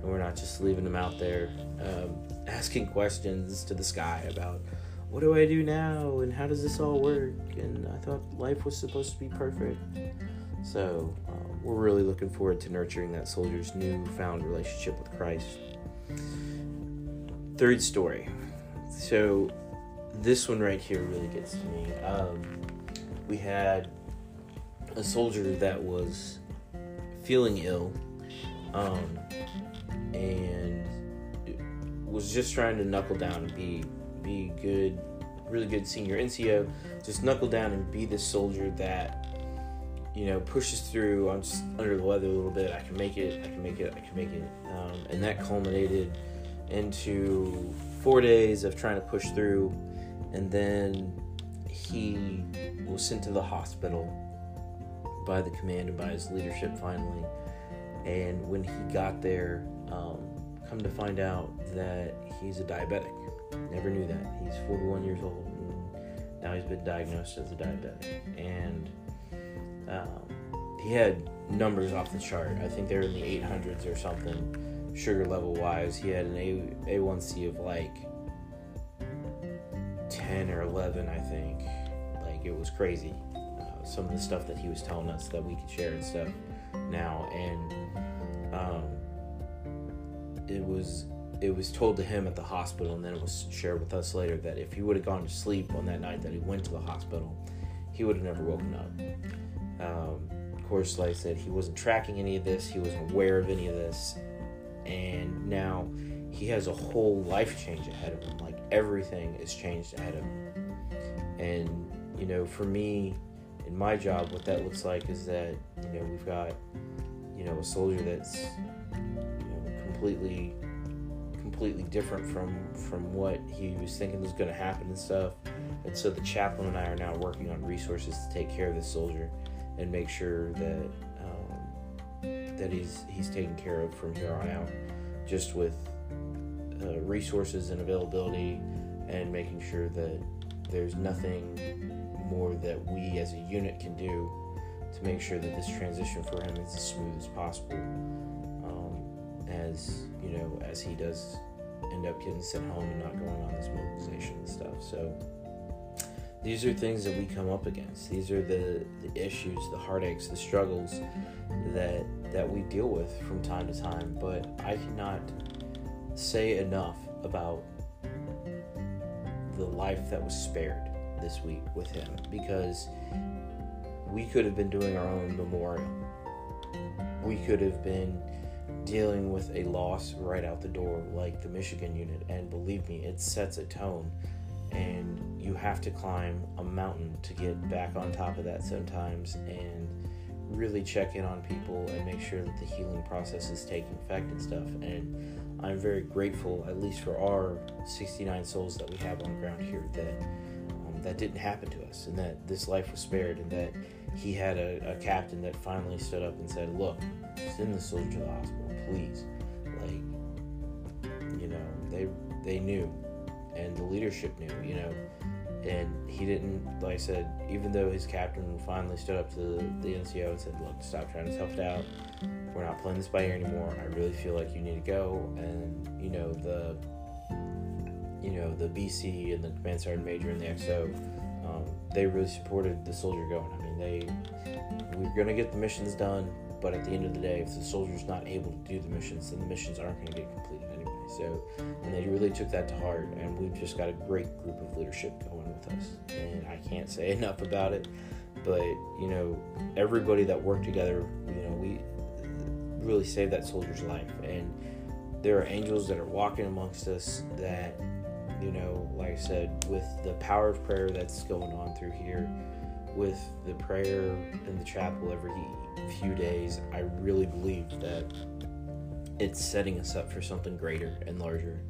and 0.00 0.02
we're 0.02 0.18
not 0.18 0.34
just 0.34 0.60
leaving 0.60 0.84
them 0.84 0.96
out 0.96 1.18
there 1.18 1.50
um, 1.80 2.16
asking 2.46 2.88
questions 2.88 3.62
to 3.64 3.74
the 3.74 3.84
sky 3.84 4.26
about 4.30 4.60
what 5.10 5.20
do 5.20 5.34
I 5.34 5.46
do 5.46 5.62
now 5.62 6.20
and 6.20 6.32
how 6.32 6.46
does 6.46 6.62
this 6.62 6.80
all 6.80 7.00
work? 7.00 7.32
And 7.56 7.86
I 7.88 7.96
thought 7.98 8.20
life 8.36 8.64
was 8.64 8.76
supposed 8.76 9.12
to 9.14 9.18
be 9.18 9.28
perfect. 9.28 9.78
So 10.62 11.14
um, 11.28 11.62
we're 11.62 11.76
really 11.76 12.02
looking 12.02 12.28
forward 12.28 12.60
to 12.62 12.70
nurturing 12.70 13.12
that 13.12 13.26
soldier's 13.26 13.74
newfound 13.74 14.44
relationship 14.44 14.98
with 14.98 15.10
Christ. 15.16 15.58
Third 17.56 17.82
story. 17.82 18.28
So 18.90 19.50
this 20.14 20.48
one 20.48 20.60
right 20.60 20.80
here 20.80 21.02
really 21.02 21.28
gets 21.28 21.52
to 21.52 21.64
me. 21.66 21.92
Um, 22.04 22.42
we 23.28 23.36
had 23.36 23.90
a 24.96 25.04
soldier 25.04 25.54
that 25.56 25.80
was 25.80 26.38
feeling 27.22 27.58
ill 27.58 27.92
um, 28.74 29.18
and 30.14 30.84
was 32.06 32.32
just 32.32 32.54
trying 32.54 32.76
to 32.78 32.84
knuckle 32.84 33.16
down 33.16 33.44
and 33.44 33.54
be 33.54 33.84
be 34.22 34.52
good, 34.60 35.00
really 35.48 35.66
good 35.66 35.86
senior 35.86 36.18
NCO. 36.18 36.68
Just 37.04 37.22
knuckle 37.22 37.48
down 37.48 37.72
and 37.72 37.90
be 37.90 38.04
the 38.04 38.18
soldier 38.18 38.70
that 38.72 39.37
you 40.18 40.26
know, 40.26 40.40
pushes 40.40 40.80
through. 40.80 41.30
I'm 41.30 41.42
just 41.42 41.62
under 41.78 41.96
the 41.96 42.02
weather 42.02 42.26
a 42.26 42.30
little 42.30 42.50
bit. 42.50 42.72
I 42.74 42.80
can 42.80 42.96
make 42.96 43.16
it. 43.16 43.40
I 43.44 43.48
can 43.48 43.62
make 43.62 43.78
it. 43.78 43.94
I 43.96 44.00
can 44.00 44.16
make 44.16 44.32
it. 44.32 44.42
Um, 44.66 45.06
and 45.10 45.22
that 45.22 45.38
culminated 45.38 46.18
into 46.70 47.72
four 48.02 48.20
days 48.20 48.64
of 48.64 48.74
trying 48.74 48.96
to 48.96 49.00
push 49.00 49.28
through. 49.28 49.72
And 50.32 50.50
then 50.50 51.12
he 51.70 52.42
was 52.84 53.06
sent 53.06 53.22
to 53.24 53.30
the 53.30 53.42
hospital 53.42 54.12
by 55.24 55.40
the 55.40 55.50
command 55.50 55.90
and 55.90 55.96
by 55.96 56.08
his 56.08 56.28
leadership 56.32 56.76
finally. 56.76 57.24
And 58.04 58.42
when 58.48 58.64
he 58.64 58.92
got 58.92 59.22
there, 59.22 59.64
um, 59.92 60.18
come 60.68 60.80
to 60.80 60.88
find 60.88 61.20
out 61.20 61.48
that 61.76 62.12
he's 62.40 62.58
a 62.58 62.64
diabetic. 62.64 63.14
Never 63.70 63.88
knew 63.88 64.06
that. 64.08 64.26
He's 64.42 64.56
41 64.66 65.04
years 65.04 65.20
old. 65.22 65.46
And 65.46 66.42
now 66.42 66.54
he's 66.54 66.64
been 66.64 66.82
diagnosed 66.82 67.38
as 67.38 67.52
a 67.52 67.54
diabetic. 67.54 68.20
And 68.36 68.90
um, 69.88 70.08
he 70.80 70.92
had 70.92 71.28
numbers 71.50 71.92
off 71.92 72.12
the 72.12 72.18
chart. 72.18 72.58
I 72.62 72.68
think 72.68 72.88
they 72.88 72.96
were 72.96 73.02
in 73.02 73.14
the 73.14 73.22
800s 73.22 73.90
or 73.90 73.96
something, 73.96 74.92
sugar 74.94 75.24
level 75.24 75.54
wise. 75.54 75.96
He 75.96 76.10
had 76.10 76.26
an 76.26 76.36
A 76.36 76.90
A1C 76.90 77.48
of 77.48 77.58
like 77.60 77.94
10 80.10 80.50
or 80.50 80.62
11, 80.62 81.08
I 81.08 81.18
think. 81.18 81.62
Like 82.24 82.44
it 82.44 82.56
was 82.56 82.70
crazy. 82.70 83.14
Uh, 83.34 83.84
some 83.84 84.04
of 84.06 84.12
the 84.12 84.20
stuff 84.20 84.46
that 84.46 84.58
he 84.58 84.68
was 84.68 84.82
telling 84.82 85.08
us 85.08 85.28
that 85.28 85.42
we 85.42 85.56
could 85.56 85.70
share 85.70 85.92
and 85.92 86.04
stuff 86.04 86.28
now, 86.90 87.28
and 87.32 88.54
um, 88.54 88.82
it 90.48 90.62
was 90.62 91.06
it 91.40 91.54
was 91.54 91.70
told 91.70 91.96
to 91.96 92.02
him 92.02 92.26
at 92.26 92.34
the 92.34 92.42
hospital, 92.42 92.94
and 92.94 93.04
then 93.04 93.14
it 93.14 93.20
was 93.20 93.46
shared 93.50 93.80
with 93.80 93.94
us 93.94 94.14
later 94.14 94.36
that 94.38 94.58
if 94.58 94.72
he 94.72 94.82
would 94.82 94.96
have 94.96 95.04
gone 95.04 95.22
to 95.22 95.32
sleep 95.32 95.72
on 95.74 95.86
that 95.86 96.00
night 96.00 96.20
that 96.22 96.32
he 96.32 96.38
went 96.38 96.64
to 96.64 96.72
the 96.72 96.80
hospital, 96.80 97.36
he 97.92 98.04
would 98.04 98.16
have 98.16 98.24
never 98.24 98.42
woken 98.42 98.74
up. 98.74 98.90
Um, 99.80 100.28
of 100.54 100.68
course, 100.68 100.98
like 100.98 101.10
I 101.10 101.12
said, 101.14 101.36
he 101.36 101.50
wasn't 101.50 101.76
tracking 101.76 102.18
any 102.18 102.36
of 102.36 102.44
this, 102.44 102.66
he 102.66 102.78
wasn't 102.78 103.10
aware 103.10 103.38
of 103.38 103.48
any 103.48 103.68
of 103.68 103.74
this, 103.74 104.16
and 104.84 105.48
now 105.48 105.88
he 106.30 106.46
has 106.48 106.66
a 106.66 106.72
whole 106.72 107.22
life 107.22 107.64
change 107.64 107.88
ahead 107.88 108.12
of 108.12 108.22
him. 108.22 108.38
Like 108.38 108.58
everything 108.70 109.34
is 109.36 109.54
changed 109.54 109.94
ahead 109.98 110.14
of 110.14 110.22
him. 110.22 110.74
And, 111.38 111.90
you 112.18 112.26
know, 112.26 112.44
for 112.44 112.64
me, 112.64 113.14
in 113.66 113.76
my 113.76 113.96
job, 113.96 114.32
what 114.32 114.44
that 114.44 114.64
looks 114.64 114.84
like 114.84 115.08
is 115.08 115.26
that, 115.26 115.54
you 115.82 115.98
know, 115.98 116.04
we've 116.04 116.26
got, 116.26 116.52
you 117.36 117.44
know, 117.44 117.58
a 117.58 117.64
soldier 117.64 118.02
that's, 118.02 118.36
you 118.94 119.46
know, 119.46 119.82
completely 119.84 120.54
completely 121.40 121.84
different 121.84 122.24
from 122.26 122.54
from 122.74 123.12
what 123.14 123.40
he 123.50 123.70
was 123.80 123.96
thinking 123.96 124.20
was 124.20 124.32
going 124.32 124.48
to 124.48 124.54
happen 124.54 124.86
and 124.88 124.98
stuff 124.98 125.32
and 125.86 125.96
so 125.96 126.10
the 126.10 126.20
chaplain 126.20 126.68
and 126.68 126.76
i 126.76 126.84
are 126.84 126.96
now 126.96 127.14
working 127.16 127.50
on 127.50 127.64
resources 127.64 128.14
to 128.26 128.34
take 128.34 128.50
care 128.50 128.68
of 128.68 128.74
this 128.74 128.86
soldier 128.86 129.30
and 129.78 129.90
make 129.90 130.08
sure 130.08 130.52
that 130.54 130.90
um, 131.20 132.56
that 132.56 132.72
he's 132.72 133.04
he's 133.08 133.30
taken 133.30 133.54
care 133.56 133.80
of 133.80 133.94
from 133.94 134.14
here 134.14 134.34
on 134.34 134.48
out, 134.48 134.68
just 135.26 135.54
with 135.54 135.76
uh, 136.82 136.98
resources 137.00 137.70
and 137.70 137.80
availability, 137.80 138.60
and 139.08 139.32
making 139.32 139.60
sure 139.60 139.88
that 139.90 140.20
there's 140.70 140.96
nothing 140.96 141.94
more 142.28 142.54
that 142.56 142.84
we 142.86 143.18
as 143.18 143.32
a 143.32 143.38
unit 143.38 143.80
can 143.80 143.96
do 143.96 144.30
to 144.92 145.02
make 145.04 145.20
sure 145.20 145.38
that 145.38 145.54
this 145.56 145.68
transition 145.78 146.22
for 146.22 146.42
him 146.42 146.56
is 146.56 146.74
as 146.74 146.90
smooth 146.90 147.16
as 147.16 147.26
possible. 147.28 147.76
Um, 148.64 149.48
as 149.48 150.02
you 150.22 150.30
know, 150.30 150.60
as 150.62 150.80
he 150.80 150.94
does 150.94 151.36
end 151.92 152.06
up 152.06 152.18
getting 152.20 152.42
sent 152.42 152.70
home 152.70 152.84
and 152.84 153.02
not 153.02 153.18
going 153.18 153.42
on 153.44 153.52
this 153.52 153.68
mobilization 153.68 154.36
and 154.36 154.48
stuff. 154.48 154.82
So 154.82 155.14
these 156.42 156.64
are 156.64 156.72
things 156.72 157.04
that 157.04 157.16
we 157.16 157.26
come 157.26 157.50
up 157.50 157.66
against. 157.66 158.10
These 158.10 158.30
are 158.30 158.42
the, 158.42 158.84
the 159.02 159.26
issues, 159.26 159.58
the 159.70 159.78
heartaches, 159.78 160.28
the 160.28 160.36
struggles 160.36 161.00
that 161.72 162.04
that 162.32 162.48
we 162.48 162.60
deal 162.62 162.88
with 162.88 163.10
from 163.22 163.42
time 163.42 163.66
to 163.72 163.80
time. 163.80 164.16
But 164.20 164.46
I 164.64 164.76
cannot 164.76 165.20
say 166.14 166.58
enough 166.58 166.96
about 167.24 167.62
the 169.56 169.64
life 169.64 170.10
that 170.10 170.22
was 170.22 170.34
spared 170.34 170.90
this 171.20 171.40
week 171.44 171.62
with 171.74 171.90
him 171.90 172.08
because 172.30 172.88
we 174.06 174.24
could 174.26 174.44
have 174.44 174.54
been 174.54 174.70
doing 174.70 174.96
our 174.96 175.06
own 175.06 175.36
memorial. 175.36 175.88
We 177.22 177.36
could 177.36 177.60
have 177.60 177.82
been 177.82 178.22
dealing 178.84 179.32
with 179.32 179.50
a 179.54 179.64
loss 179.64 180.14
right 180.14 180.44
out 180.44 180.62
the 180.62 180.68
door 180.68 181.02
like 181.12 181.42
the 181.42 181.48
Michigan 181.48 181.96
unit 181.96 182.22
and 182.28 182.48
believe 182.48 182.88
me 182.88 183.04
it 183.04 183.20
sets 183.20 183.58
a 183.58 183.64
tone 183.64 184.10
and 184.72 185.20
you 185.38 185.54
have 185.54 185.80
to 185.80 185.90
climb 185.90 186.42
a 186.58 186.64
mountain 186.64 187.16
to 187.22 187.32
get 187.34 187.68
back 187.70 187.94
on 187.96 188.12
top 188.12 188.38
of 188.38 188.44
that 188.44 188.62
sometimes 188.62 189.36
and 189.46 189.88
really 190.50 190.82
check 190.82 191.14
in 191.14 191.24
on 191.24 191.42
people 191.42 191.86
and 191.90 192.06
make 192.06 192.20
sure 192.20 192.42
that 192.42 192.58
the 192.58 192.66
healing 192.66 193.02
process 193.02 193.50
is 193.50 193.64
taking 193.64 193.92
effect 194.04 194.30
and 194.30 194.40
stuff 194.40 194.66
and 194.80 195.38
i'm 195.62 195.78
very 195.78 196.00
grateful 196.00 196.64
at 196.68 196.80
least 196.80 197.00
for 197.00 197.18
our 197.18 197.58
69 197.86 198.44
souls 198.44 198.76
that 198.76 198.88
we 198.90 198.96
have 198.96 199.20
on 199.22 199.38
ground 199.40 199.62
here 199.62 199.84
that 199.92 200.20
um, 200.70 201.02
that 201.02 201.18
didn't 201.18 201.36
happen 201.36 201.68
to 201.68 201.84
us 201.84 202.06
and 202.06 202.16
that 202.18 202.46
this 202.48 202.66
life 202.66 202.90
was 202.90 203.00
spared 203.00 203.38
and 203.38 203.50
that 203.50 203.72
he 204.16 204.32
had 204.32 204.58
a, 204.58 204.92
a 204.92 204.94
captain 204.96 205.40
that 205.42 205.54
finally 205.56 205.98
stood 205.98 206.22
up 206.22 206.38
and 206.38 206.50
said, 206.50 206.76
Look, 206.78 206.98
send 207.56 207.74
the 207.74 207.80
soldier 207.80 208.10
to 208.12 208.18
the 208.18 208.26
hospital, 208.26 208.70
please. 208.88 209.24
Like, 209.80 211.40
you 211.40 211.48
know, 211.48 211.66
they 211.90 212.08
they 212.44 212.58
knew 212.58 212.92
and 213.54 213.76
the 213.76 213.84
leadership 213.84 214.38
knew, 214.38 214.52
you 214.64 214.74
know. 214.76 214.92
And 215.68 216.08
he 216.08 216.24
didn't, 216.24 216.80
like 216.80 216.94
I 216.94 216.96
said, 216.96 217.30
even 217.50 217.72
though 217.72 217.90
his 217.90 218.06
captain 218.06 218.58
finally 218.64 218.96
stood 218.96 219.16
up 219.16 219.30
to 219.34 219.40
the, 219.40 219.56
the 219.80 219.94
NCO 219.94 220.30
and 220.30 220.40
said, 220.40 220.58
Look, 220.60 220.76
stop 220.80 221.12
trying 221.12 221.26
to 221.26 221.38
tough 221.38 221.52
it 221.52 221.60
out. 221.60 221.84
We're 222.54 222.64
not 222.64 222.80
playing 222.80 222.96
this 222.96 223.08
by 223.08 223.24
ear 223.24 223.34
anymore. 223.34 223.76
I 223.80 223.84
really 223.94 224.12
feel 224.12 224.34
like 224.34 224.54
you 224.54 224.60
need 224.60 224.84
to 224.84 224.90
go. 224.90 225.30
And, 225.36 226.02
you 226.02 226.10
know, 226.10 226.32
the 226.32 226.76
you 228.22 228.30
know 228.32 228.54
the 228.54 228.68
BC 228.68 229.34
and 229.34 229.44
the 229.44 229.50
command 229.50 229.80
sergeant 229.80 230.04
major 230.04 230.30
and 230.30 230.40
the 230.40 230.46
XO, 230.46 230.84
um, 231.46 231.64
they 231.94 232.06
really 232.06 232.28
supported 232.28 232.84
the 232.84 232.92
soldier 232.92 233.26
going. 233.28 233.52
I 233.52 233.62
mean, 233.62 233.78
they 233.78 234.96
we're 234.96 235.14
gonna 235.16 235.34
get 235.34 235.52
the 235.52 235.58
missions 235.58 235.94
done, 235.94 236.30
but 236.60 236.74
at 236.74 236.84
the 236.84 236.90
end 236.90 237.04
of 237.04 237.14
the 237.14 237.20
day, 237.20 237.40
if 237.40 237.54
the 237.54 237.62
soldier's 237.62 238.04
not 238.04 238.26
able 238.26 238.52
to 238.52 238.58
do 238.68 238.80
the 238.80 238.88
missions, 238.88 239.30
then 239.30 239.40
the 239.40 239.46
missions 239.46 239.78
aren't 239.78 239.96
going 239.96 240.08
to 240.08 240.20
get 240.22 240.32
completed. 240.32 240.77
So, 241.08 241.42
and 241.84 241.94
they 241.94 242.06
really 242.06 242.30
took 242.30 242.50
that 242.50 242.68
to 242.68 242.76
heart, 242.78 243.08
and 243.16 243.38
we've 243.38 243.54
just 243.58 243.78
got 243.78 243.88
a 243.88 243.92
great 243.92 244.26
group 244.42 244.60
of 244.60 244.76
leadership 244.76 245.12
going 245.30 245.48
with 245.48 245.68
us, 245.72 245.96
and 246.10 246.46
I 246.46 246.56
can't 246.68 246.88
say 246.88 247.12
enough 247.16 247.42
about 247.42 247.72
it. 247.72 247.88
But 248.44 248.60
you 249.00 249.08
know, 249.08 249.38
everybody 249.76 250.24
that 250.24 250.40
worked 250.40 250.64
together, 250.64 251.06
you 251.26 251.42
know, 251.42 251.50
we 251.50 251.80
really 252.86 253.04
saved 253.04 253.32
that 253.32 253.46
soldier's 253.46 253.82
life, 253.82 254.10
and 254.22 254.52
there 255.22 255.38
are 255.38 255.46
angels 255.46 255.88
that 255.88 255.98
are 255.98 256.04
walking 256.04 256.46
amongst 256.46 256.86
us 256.88 257.24
that 257.36 257.74
you 258.40 258.52
know, 258.52 258.88
like 258.96 259.12
I 259.12 259.16
said, 259.16 259.64
with 259.68 259.84
the 260.04 260.12
power 260.14 260.48
of 260.48 260.62
prayer 260.64 260.90
that's 260.90 261.24
going 261.24 261.52
on 261.52 261.74
through 261.74 261.90
here, 261.90 262.30
with 262.94 263.18
the 263.46 263.54
prayer 263.54 264.12
in 264.46 264.56
the 264.58 264.64
chapel 264.64 265.12
every 265.12 265.32
few 266.00 266.14
days, 266.14 266.60
I 266.72 266.80
really 267.00 267.26
believe 267.26 267.68
that 267.80 268.04
it's 269.18 269.44
setting 269.44 269.78
us 269.80 269.96
up 269.96 270.12
for 270.12 270.22
something 270.22 270.56
greater 270.56 270.96
and 271.06 271.18
larger 271.18 271.60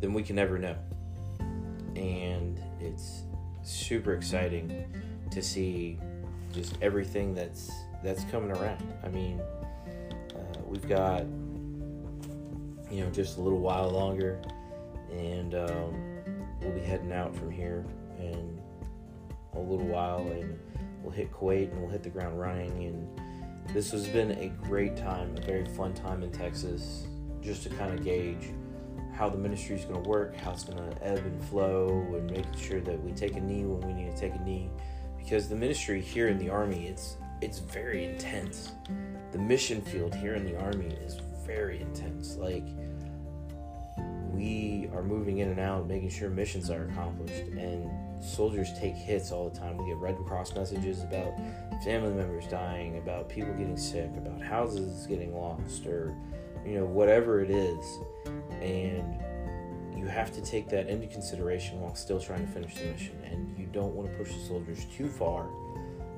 than 0.00 0.12
we 0.12 0.22
can 0.22 0.38
ever 0.38 0.58
know. 0.58 0.76
And 1.96 2.60
it's 2.80 3.22
super 3.62 4.14
exciting 4.14 4.84
to 5.30 5.42
see 5.42 5.98
just 6.52 6.76
everything 6.82 7.34
that's 7.34 7.70
that's 8.02 8.24
coming 8.24 8.50
around. 8.50 8.82
I 9.04 9.08
mean, 9.08 9.40
uh, 10.34 10.58
we've 10.66 10.88
got 10.88 11.24
you 12.90 13.04
know 13.04 13.10
just 13.10 13.38
a 13.38 13.40
little 13.40 13.60
while 13.60 13.90
longer 13.90 14.40
and 15.12 15.54
um, 15.54 16.12
we'll 16.60 16.72
be 16.72 16.80
heading 16.80 17.12
out 17.12 17.34
from 17.36 17.50
here 17.50 17.84
in 18.18 18.60
a 19.54 19.58
little 19.58 19.86
while, 19.86 20.26
and 20.28 20.58
we'll 21.02 21.12
hit 21.12 21.32
Kuwait 21.32 21.70
and 21.70 21.80
we'll 21.80 21.90
hit 21.90 22.02
the 22.02 22.10
ground 22.10 22.40
running. 22.40 22.84
And 22.84 23.21
this 23.68 23.90
has 23.92 24.06
been 24.08 24.32
a 24.32 24.48
great 24.66 24.96
time, 24.96 25.34
a 25.36 25.40
very 25.40 25.64
fun 25.64 25.94
time 25.94 26.22
in 26.22 26.30
Texas, 26.30 27.06
just 27.40 27.62
to 27.64 27.70
kind 27.70 27.98
of 27.98 28.04
gauge 28.04 28.50
how 29.14 29.28
the 29.28 29.38
ministry 29.38 29.76
is 29.76 29.84
going 29.84 30.02
to 30.02 30.08
work, 30.08 30.34
how 30.36 30.52
it's 30.52 30.64
going 30.64 30.78
to 30.78 31.04
ebb 31.06 31.18
and 31.18 31.44
flow, 31.44 31.88
and 32.14 32.30
making 32.30 32.56
sure 32.56 32.80
that 32.80 33.02
we 33.02 33.12
take 33.12 33.36
a 33.36 33.40
knee 33.40 33.64
when 33.64 33.86
we 33.86 33.92
need 33.92 34.14
to 34.14 34.20
take 34.20 34.34
a 34.34 34.42
knee. 34.42 34.70
Because 35.18 35.48
the 35.48 35.56
ministry 35.56 36.00
here 36.00 36.28
in 36.28 36.38
the 36.38 36.48
Army, 36.48 36.86
it's 36.86 37.16
it's 37.40 37.58
very 37.58 38.04
intense. 38.04 38.72
The 39.32 39.38
mission 39.38 39.82
field 39.82 40.14
here 40.14 40.34
in 40.34 40.44
the 40.44 40.56
Army 40.58 40.96
is 41.04 41.20
very 41.44 41.80
intense. 41.80 42.36
Like 42.36 42.64
we 44.32 44.88
are 44.92 45.02
moving 45.02 45.38
in 45.38 45.50
and 45.50 45.60
out, 45.60 45.86
making 45.86 46.10
sure 46.10 46.30
missions 46.30 46.70
are 46.70 46.84
accomplished, 46.84 47.48
and 47.52 47.90
soldiers 48.22 48.72
take 48.78 48.94
hits 48.94 49.32
all 49.32 49.48
the 49.48 49.58
time. 49.58 49.76
We 49.76 49.86
get 49.86 49.96
Red 49.96 50.16
Cross 50.26 50.54
messages 50.54 51.02
about 51.02 51.34
family 51.84 52.12
members 52.12 52.46
dying, 52.46 52.98
about 52.98 53.28
people 53.28 53.52
getting 53.54 53.76
sick, 53.76 54.10
about 54.16 54.40
houses 54.40 55.06
getting 55.06 55.34
lost, 55.34 55.86
or 55.86 56.14
you 56.64 56.74
know 56.74 56.84
whatever 56.84 57.42
it 57.42 57.50
is, 57.50 57.98
and 58.60 59.16
you 59.96 60.06
have 60.06 60.32
to 60.32 60.40
take 60.40 60.68
that 60.68 60.88
into 60.88 61.06
consideration 61.06 61.80
while 61.80 61.94
still 61.94 62.20
trying 62.20 62.46
to 62.46 62.52
finish 62.52 62.74
the 62.74 62.84
mission. 62.86 63.18
And 63.24 63.56
you 63.58 63.66
don't 63.66 63.94
want 63.94 64.10
to 64.10 64.16
push 64.16 64.32
the 64.32 64.40
soldiers 64.40 64.86
too 64.96 65.08
far 65.08 65.48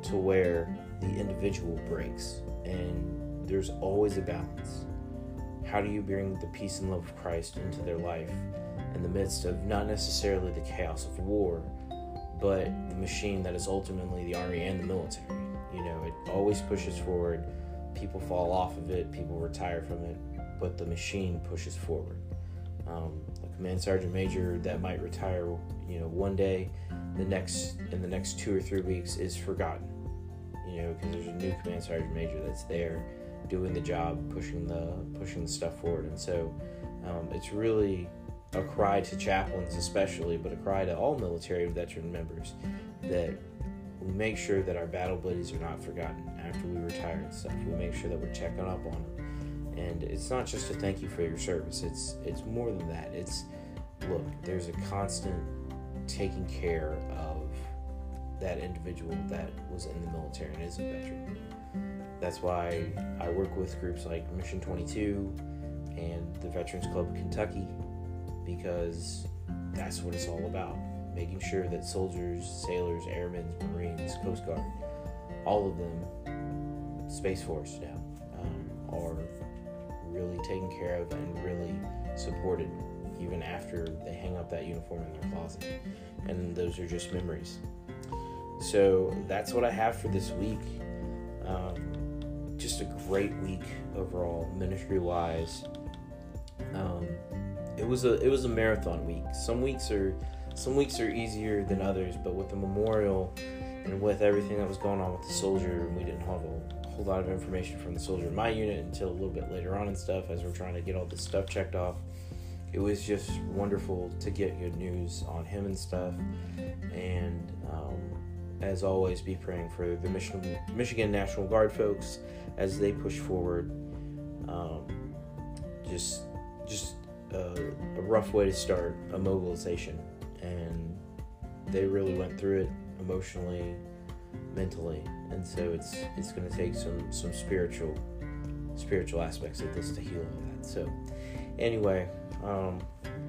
to 0.04 0.16
where 0.16 0.76
the 1.00 1.08
individual 1.08 1.80
breaks. 1.88 2.42
And 2.64 3.48
there's 3.48 3.70
always 3.70 4.16
a 4.16 4.22
balance 4.22 4.86
how 5.74 5.80
do 5.80 5.90
you 5.90 6.02
bring 6.02 6.38
the 6.38 6.46
peace 6.48 6.78
and 6.78 6.90
love 6.90 7.04
of 7.04 7.16
Christ 7.16 7.56
into 7.56 7.82
their 7.82 7.98
life 7.98 8.30
in 8.94 9.02
the 9.02 9.08
midst 9.08 9.44
of 9.44 9.64
not 9.64 9.86
necessarily 9.86 10.52
the 10.52 10.60
chaos 10.60 11.06
of 11.06 11.18
war, 11.18 11.62
but 12.40 12.64
the 12.88 12.96
machine 12.96 13.42
that 13.42 13.54
is 13.54 13.66
ultimately 13.66 14.24
the 14.24 14.34
army 14.34 14.62
and 14.62 14.80
the 14.80 14.86
military? 14.86 15.26
You 15.74 15.84
know, 15.84 16.04
it 16.04 16.30
always 16.30 16.60
pushes 16.62 16.98
forward. 16.98 17.44
People 17.94 18.20
fall 18.20 18.52
off 18.52 18.76
of 18.76 18.90
it, 18.90 19.10
people 19.12 19.38
retire 19.38 19.82
from 19.82 20.04
it, 20.04 20.16
but 20.60 20.78
the 20.78 20.86
machine 20.86 21.40
pushes 21.48 21.76
forward. 21.76 22.16
Um, 22.86 23.20
a 23.42 23.56
command 23.56 23.80
sergeant 23.80 24.12
major 24.12 24.58
that 24.58 24.80
might 24.80 25.02
retire, 25.02 25.46
you 25.88 26.00
know, 26.00 26.08
one 26.08 26.36
day, 26.36 26.70
the 27.16 27.24
next 27.24 27.76
in 27.92 28.02
the 28.02 28.08
next 28.08 28.38
two 28.38 28.54
or 28.54 28.60
three 28.60 28.82
weeks 28.82 29.16
is 29.16 29.36
forgotten. 29.36 29.88
You 30.68 30.82
know, 30.82 30.92
because 30.94 31.12
there's 31.12 31.26
a 31.28 31.32
new 31.32 31.54
command 31.62 31.82
sergeant 31.82 32.14
major 32.14 32.40
that's 32.44 32.64
there 32.64 33.04
doing 33.48 33.72
the 33.72 33.80
job, 33.80 34.32
pushing 34.32 34.66
the 34.66 34.92
pushing 35.18 35.42
the 35.42 35.48
stuff 35.48 35.80
forward. 35.80 36.06
And 36.06 36.18
so 36.18 36.54
um, 37.06 37.28
it's 37.32 37.52
really 37.52 38.08
a 38.54 38.62
cry 38.62 39.00
to 39.00 39.16
chaplains, 39.16 39.74
especially, 39.76 40.36
but 40.36 40.52
a 40.52 40.56
cry 40.56 40.84
to 40.84 40.96
all 40.96 41.18
military 41.18 41.66
veteran 41.66 42.10
members 42.10 42.54
that 43.02 43.34
we 44.00 44.12
make 44.12 44.36
sure 44.36 44.62
that 44.62 44.76
our 44.76 44.86
battle 44.86 45.16
buddies 45.16 45.52
are 45.52 45.58
not 45.58 45.82
forgotten 45.82 46.30
after 46.44 46.66
we 46.66 46.80
retire 46.80 47.22
and 47.24 47.32
stuff. 47.32 47.54
We 47.66 47.74
make 47.74 47.94
sure 47.94 48.10
that 48.10 48.18
we're 48.18 48.32
checking 48.32 48.60
up 48.60 48.84
on 48.84 48.92
them. 48.92 49.74
And 49.76 50.02
it's 50.04 50.30
not 50.30 50.46
just 50.46 50.70
a 50.70 50.74
thank 50.74 51.02
you 51.02 51.08
for 51.08 51.22
your 51.22 51.38
service. 51.38 51.82
It's 51.82 52.16
it's 52.24 52.44
more 52.44 52.70
than 52.70 52.88
that. 52.88 53.12
It's 53.12 53.44
look, 54.08 54.22
there's 54.42 54.68
a 54.68 54.72
constant 54.88 55.42
taking 56.06 56.46
care 56.46 56.96
of 57.18 57.50
that 58.40 58.58
individual 58.58 59.16
that 59.28 59.50
was 59.72 59.86
in 59.86 60.00
the 60.04 60.10
military 60.10 60.54
and 60.54 60.62
is 60.62 60.78
a 60.78 60.82
veteran. 60.82 61.38
That's 62.20 62.40
why 62.40 62.92
I 63.20 63.30
work 63.30 63.56
with 63.56 63.78
groups 63.80 64.06
like 64.06 64.30
Mission 64.32 64.60
22 64.60 65.34
and 65.96 66.36
the 66.36 66.48
Veterans 66.48 66.86
Club 66.86 67.08
of 67.08 67.14
Kentucky 67.14 67.66
because 68.44 69.26
that's 69.72 70.00
what 70.02 70.14
it's 70.14 70.28
all 70.28 70.44
about. 70.46 70.76
Making 71.14 71.40
sure 71.40 71.68
that 71.68 71.84
soldiers, 71.84 72.44
sailors, 72.66 73.04
airmen, 73.08 73.46
Marines, 73.72 74.14
Coast 74.22 74.44
Guard, 74.46 74.60
all 75.44 75.68
of 75.68 75.76
them, 75.76 77.08
Space 77.08 77.42
Force 77.42 77.78
now, 77.80 78.02
um, 78.40 78.70
are 78.90 79.16
really 80.06 80.38
taken 80.38 80.68
care 80.78 80.96
of 80.96 81.12
and 81.12 81.44
really 81.44 81.74
supported 82.16 82.70
even 83.20 83.42
after 83.42 83.86
they 84.04 84.14
hang 84.14 84.36
up 84.36 84.50
that 84.50 84.66
uniform 84.66 85.02
in 85.02 85.20
their 85.20 85.30
closet. 85.30 85.64
And 86.28 86.54
those 86.54 86.78
are 86.78 86.86
just 86.86 87.12
memories. 87.12 87.58
So 88.60 89.14
that's 89.28 89.52
what 89.52 89.64
I 89.64 89.70
have 89.70 89.96
for 89.96 90.08
this 90.08 90.30
week. 90.32 90.60
Um, 91.46 92.54
just 92.56 92.80
a 92.80 92.84
great 93.06 93.34
week 93.36 93.64
overall, 93.96 94.50
ministry 94.56 94.98
wise. 94.98 95.64
Um, 96.74 96.93
it 97.84 97.88
was 97.88 98.06
a 98.06 98.14
it 98.24 98.30
was 98.30 98.46
a 98.46 98.48
marathon 98.48 99.04
week. 99.04 99.22
Some 99.34 99.60
weeks 99.60 99.90
are 99.90 100.14
some 100.54 100.74
weeks 100.74 100.98
are 101.00 101.10
easier 101.10 101.64
than 101.64 101.82
others, 101.82 102.14
but 102.16 102.34
with 102.34 102.48
the 102.48 102.56
memorial 102.56 103.34
and 103.84 104.00
with 104.00 104.22
everything 104.22 104.56
that 104.56 104.66
was 104.66 104.78
going 104.78 105.02
on 105.02 105.12
with 105.12 105.26
the 105.28 105.34
soldier, 105.34 105.90
we 105.94 106.02
didn't 106.02 106.22
have 106.22 106.40
a 106.42 106.88
whole 106.88 107.04
lot 107.04 107.20
of 107.20 107.28
information 107.28 107.78
from 107.78 107.92
the 107.92 108.00
soldier 108.00 108.26
in 108.26 108.34
my 108.34 108.48
unit 108.48 108.82
until 108.86 109.10
a 109.10 109.12
little 109.12 109.28
bit 109.28 109.52
later 109.52 109.76
on 109.76 109.88
and 109.88 109.98
stuff 109.98 110.30
as 110.30 110.42
we're 110.42 110.52
trying 110.52 110.72
to 110.72 110.80
get 110.80 110.96
all 110.96 111.04
this 111.04 111.20
stuff 111.20 111.46
checked 111.46 111.74
off. 111.74 111.96
It 112.72 112.78
was 112.78 113.04
just 113.04 113.30
wonderful 113.52 114.10
to 114.18 114.30
get 114.30 114.58
good 114.58 114.76
news 114.76 115.22
on 115.28 115.44
him 115.44 115.66
and 115.66 115.78
stuff, 115.78 116.14
and 116.90 117.52
um, 117.70 118.00
as 118.62 118.82
always, 118.82 119.20
be 119.20 119.34
praying 119.34 119.68
for 119.68 119.94
the 119.96 120.08
Michigan, 120.08 120.56
Michigan 120.74 121.12
National 121.12 121.46
Guard 121.46 121.70
folks 121.70 122.20
as 122.56 122.78
they 122.78 122.92
push 122.92 123.18
forward. 123.18 123.70
Um, 124.48 124.86
just, 125.86 126.22
just 126.66 126.94
a, 127.34 127.98
a 127.98 128.02
rough 128.02 128.32
way 128.32 128.46
to 128.46 128.52
start 128.52 128.96
a 129.12 129.18
mobilization, 129.18 129.98
and 130.42 130.96
they 131.68 131.84
really 131.84 132.14
went 132.14 132.38
through 132.38 132.62
it 132.62 132.70
emotionally, 133.00 133.74
mentally, 134.54 135.02
and 135.30 135.46
so 135.46 135.72
it's 135.72 135.96
it's 136.16 136.32
going 136.32 136.48
to 136.48 136.56
take 136.56 136.74
some 136.74 137.12
some 137.12 137.32
spiritual 137.32 137.94
spiritual 138.76 139.22
aspects 139.22 139.60
of 139.60 139.74
this 139.74 139.92
to 139.92 140.00
heal 140.00 140.18
all 140.18 140.42
that. 140.56 140.66
So, 140.66 140.90
anyway, 141.58 142.08
um, 142.42 142.80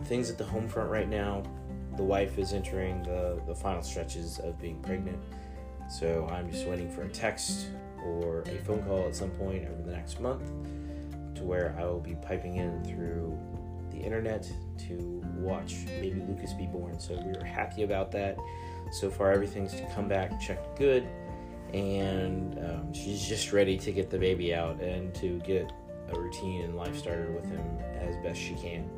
things 0.05 0.29
at 0.29 0.37
the 0.37 0.45
home 0.45 0.67
front 0.67 0.89
right 0.89 1.09
now 1.09 1.43
the 1.97 2.03
wife 2.03 2.37
is 2.37 2.53
entering 2.53 3.03
the, 3.03 3.41
the 3.47 3.55
final 3.55 3.81
stretches 3.81 4.39
of 4.39 4.59
being 4.59 4.81
pregnant. 4.81 5.19
So 5.89 6.27
I'm 6.31 6.51
just 6.51 6.67
waiting 6.67 6.89
for 6.89 7.03
a 7.03 7.09
text 7.09 7.67
or 8.03 8.41
a 8.47 8.57
phone 8.65 8.83
call 8.83 9.07
at 9.07 9.15
some 9.15 9.31
point 9.31 9.65
over 9.67 9.81
the 9.81 9.91
next 9.91 10.19
month 10.19 10.43
to 11.35 11.43
where 11.43 11.75
I 11.79 11.85
will 11.85 11.99
be 11.99 12.15
piping 12.15 12.57
in 12.57 12.83
through 12.83 13.37
the 13.95 14.03
internet 14.03 14.49
to 14.87 15.23
watch 15.37 15.85
baby 15.85 16.21
Lucas 16.27 16.53
be 16.53 16.65
born. 16.65 16.99
So 16.99 17.15
we 17.25 17.33
are 17.37 17.43
happy 17.43 17.83
about 17.83 18.11
that. 18.11 18.37
So 18.91 19.09
far, 19.09 19.31
everything's 19.31 19.73
come 19.93 20.07
back 20.07 20.39
checked 20.39 20.77
good, 20.77 21.07
and 21.73 22.57
um, 22.59 22.93
she's 22.93 23.27
just 23.27 23.51
ready 23.51 23.77
to 23.77 23.91
get 23.91 24.09
the 24.09 24.17
baby 24.17 24.53
out 24.53 24.79
and 24.79 25.13
to 25.15 25.39
get 25.39 25.71
a 26.11 26.19
routine 26.19 26.63
and 26.63 26.75
life 26.75 26.95
started 26.97 27.33
with 27.33 27.45
him 27.45 27.65
as 27.99 28.15
best 28.17 28.39
she 28.39 28.53
can. 28.55 28.89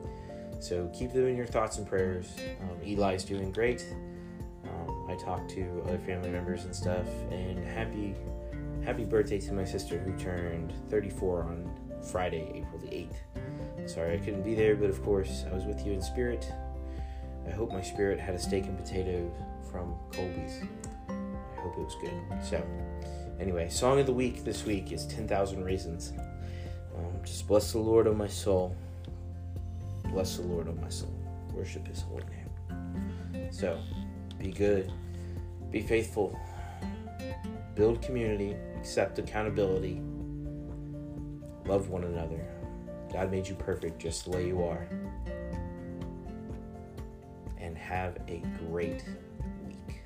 So 0.60 0.90
keep 0.94 1.14
them 1.14 1.28
in 1.28 1.38
your 1.38 1.46
thoughts 1.46 1.78
and 1.78 1.88
prayers. 1.88 2.36
Um, 2.62 2.78
Eli's 2.84 3.24
doing 3.24 3.52
great. 3.52 3.86
Um, 4.66 5.08
I 5.10 5.16
talked 5.16 5.50
to 5.52 5.84
other 5.86 6.00
family 6.00 6.30
members 6.30 6.66
and 6.66 6.76
stuff, 6.76 7.08
and 7.32 7.64
happy 7.64 8.16
happy 8.84 9.04
birthday 9.04 9.38
to 9.38 9.54
my 9.54 9.66
sister 9.66 10.00
who 10.00 10.14
turned 10.18 10.74
34 10.90 11.44
on 11.44 11.70
Friday, 12.02 12.50
April 12.56 12.80
the 12.80 12.88
8th. 12.88 13.47
Sorry 13.88 14.16
I 14.16 14.18
couldn't 14.18 14.44
be 14.44 14.54
there, 14.54 14.76
but 14.76 14.90
of 14.90 15.02
course 15.02 15.46
I 15.50 15.56
was 15.56 15.64
with 15.64 15.86
you 15.86 15.94
in 15.94 16.02
spirit. 16.02 16.46
I 17.48 17.52
hope 17.52 17.72
my 17.72 17.82
spirit 17.82 18.20
had 18.20 18.36
a 18.36 18.40
steak 18.40 18.66
and 18.66 18.78
potato 18.78 19.32
from 19.72 19.96
Colby's. 20.12 20.62
I 21.10 21.62
hope 21.62 21.78
it 21.78 21.86
was 21.86 21.96
good. 22.02 22.44
So, 22.44 22.62
anyway, 23.40 23.70
song 23.70 24.00
of 24.00 24.06
the 24.06 24.14
week 24.14 24.44
this 24.44 24.66
week 24.66 24.92
is 24.92 25.06
10,000 25.08 25.64
Reasons. 25.64 26.12
Um, 26.98 27.22
just 27.24 27.48
bless 27.48 27.72
the 27.72 27.80
Lord, 27.80 28.08
O 28.08 28.14
my 28.14 28.28
soul. 28.28 28.76
Bless 30.10 30.36
the 30.36 30.44
Lord, 30.44 30.68
O 30.68 30.74
my 30.74 30.90
soul. 30.90 31.14
Worship 31.54 31.88
his 31.88 32.02
holy 32.02 32.26
name. 32.26 33.52
So, 33.52 33.80
be 34.38 34.52
good, 34.52 34.92
be 35.72 35.82
faithful, 35.82 36.38
build 37.76 38.02
community, 38.02 38.56
accept 38.78 39.18
accountability, 39.18 40.02
love 41.66 41.90
one 41.90 42.04
another. 42.04 42.46
God 43.18 43.32
made 43.32 43.48
you 43.48 43.56
perfect 43.56 43.98
just 43.98 44.26
the 44.26 44.30
way 44.30 44.46
you 44.46 44.64
are. 44.64 44.88
And 47.60 47.76
have 47.76 48.20
a 48.28 48.44
great 48.70 49.04
week. 49.66 50.04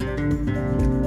Bye. 0.00 0.98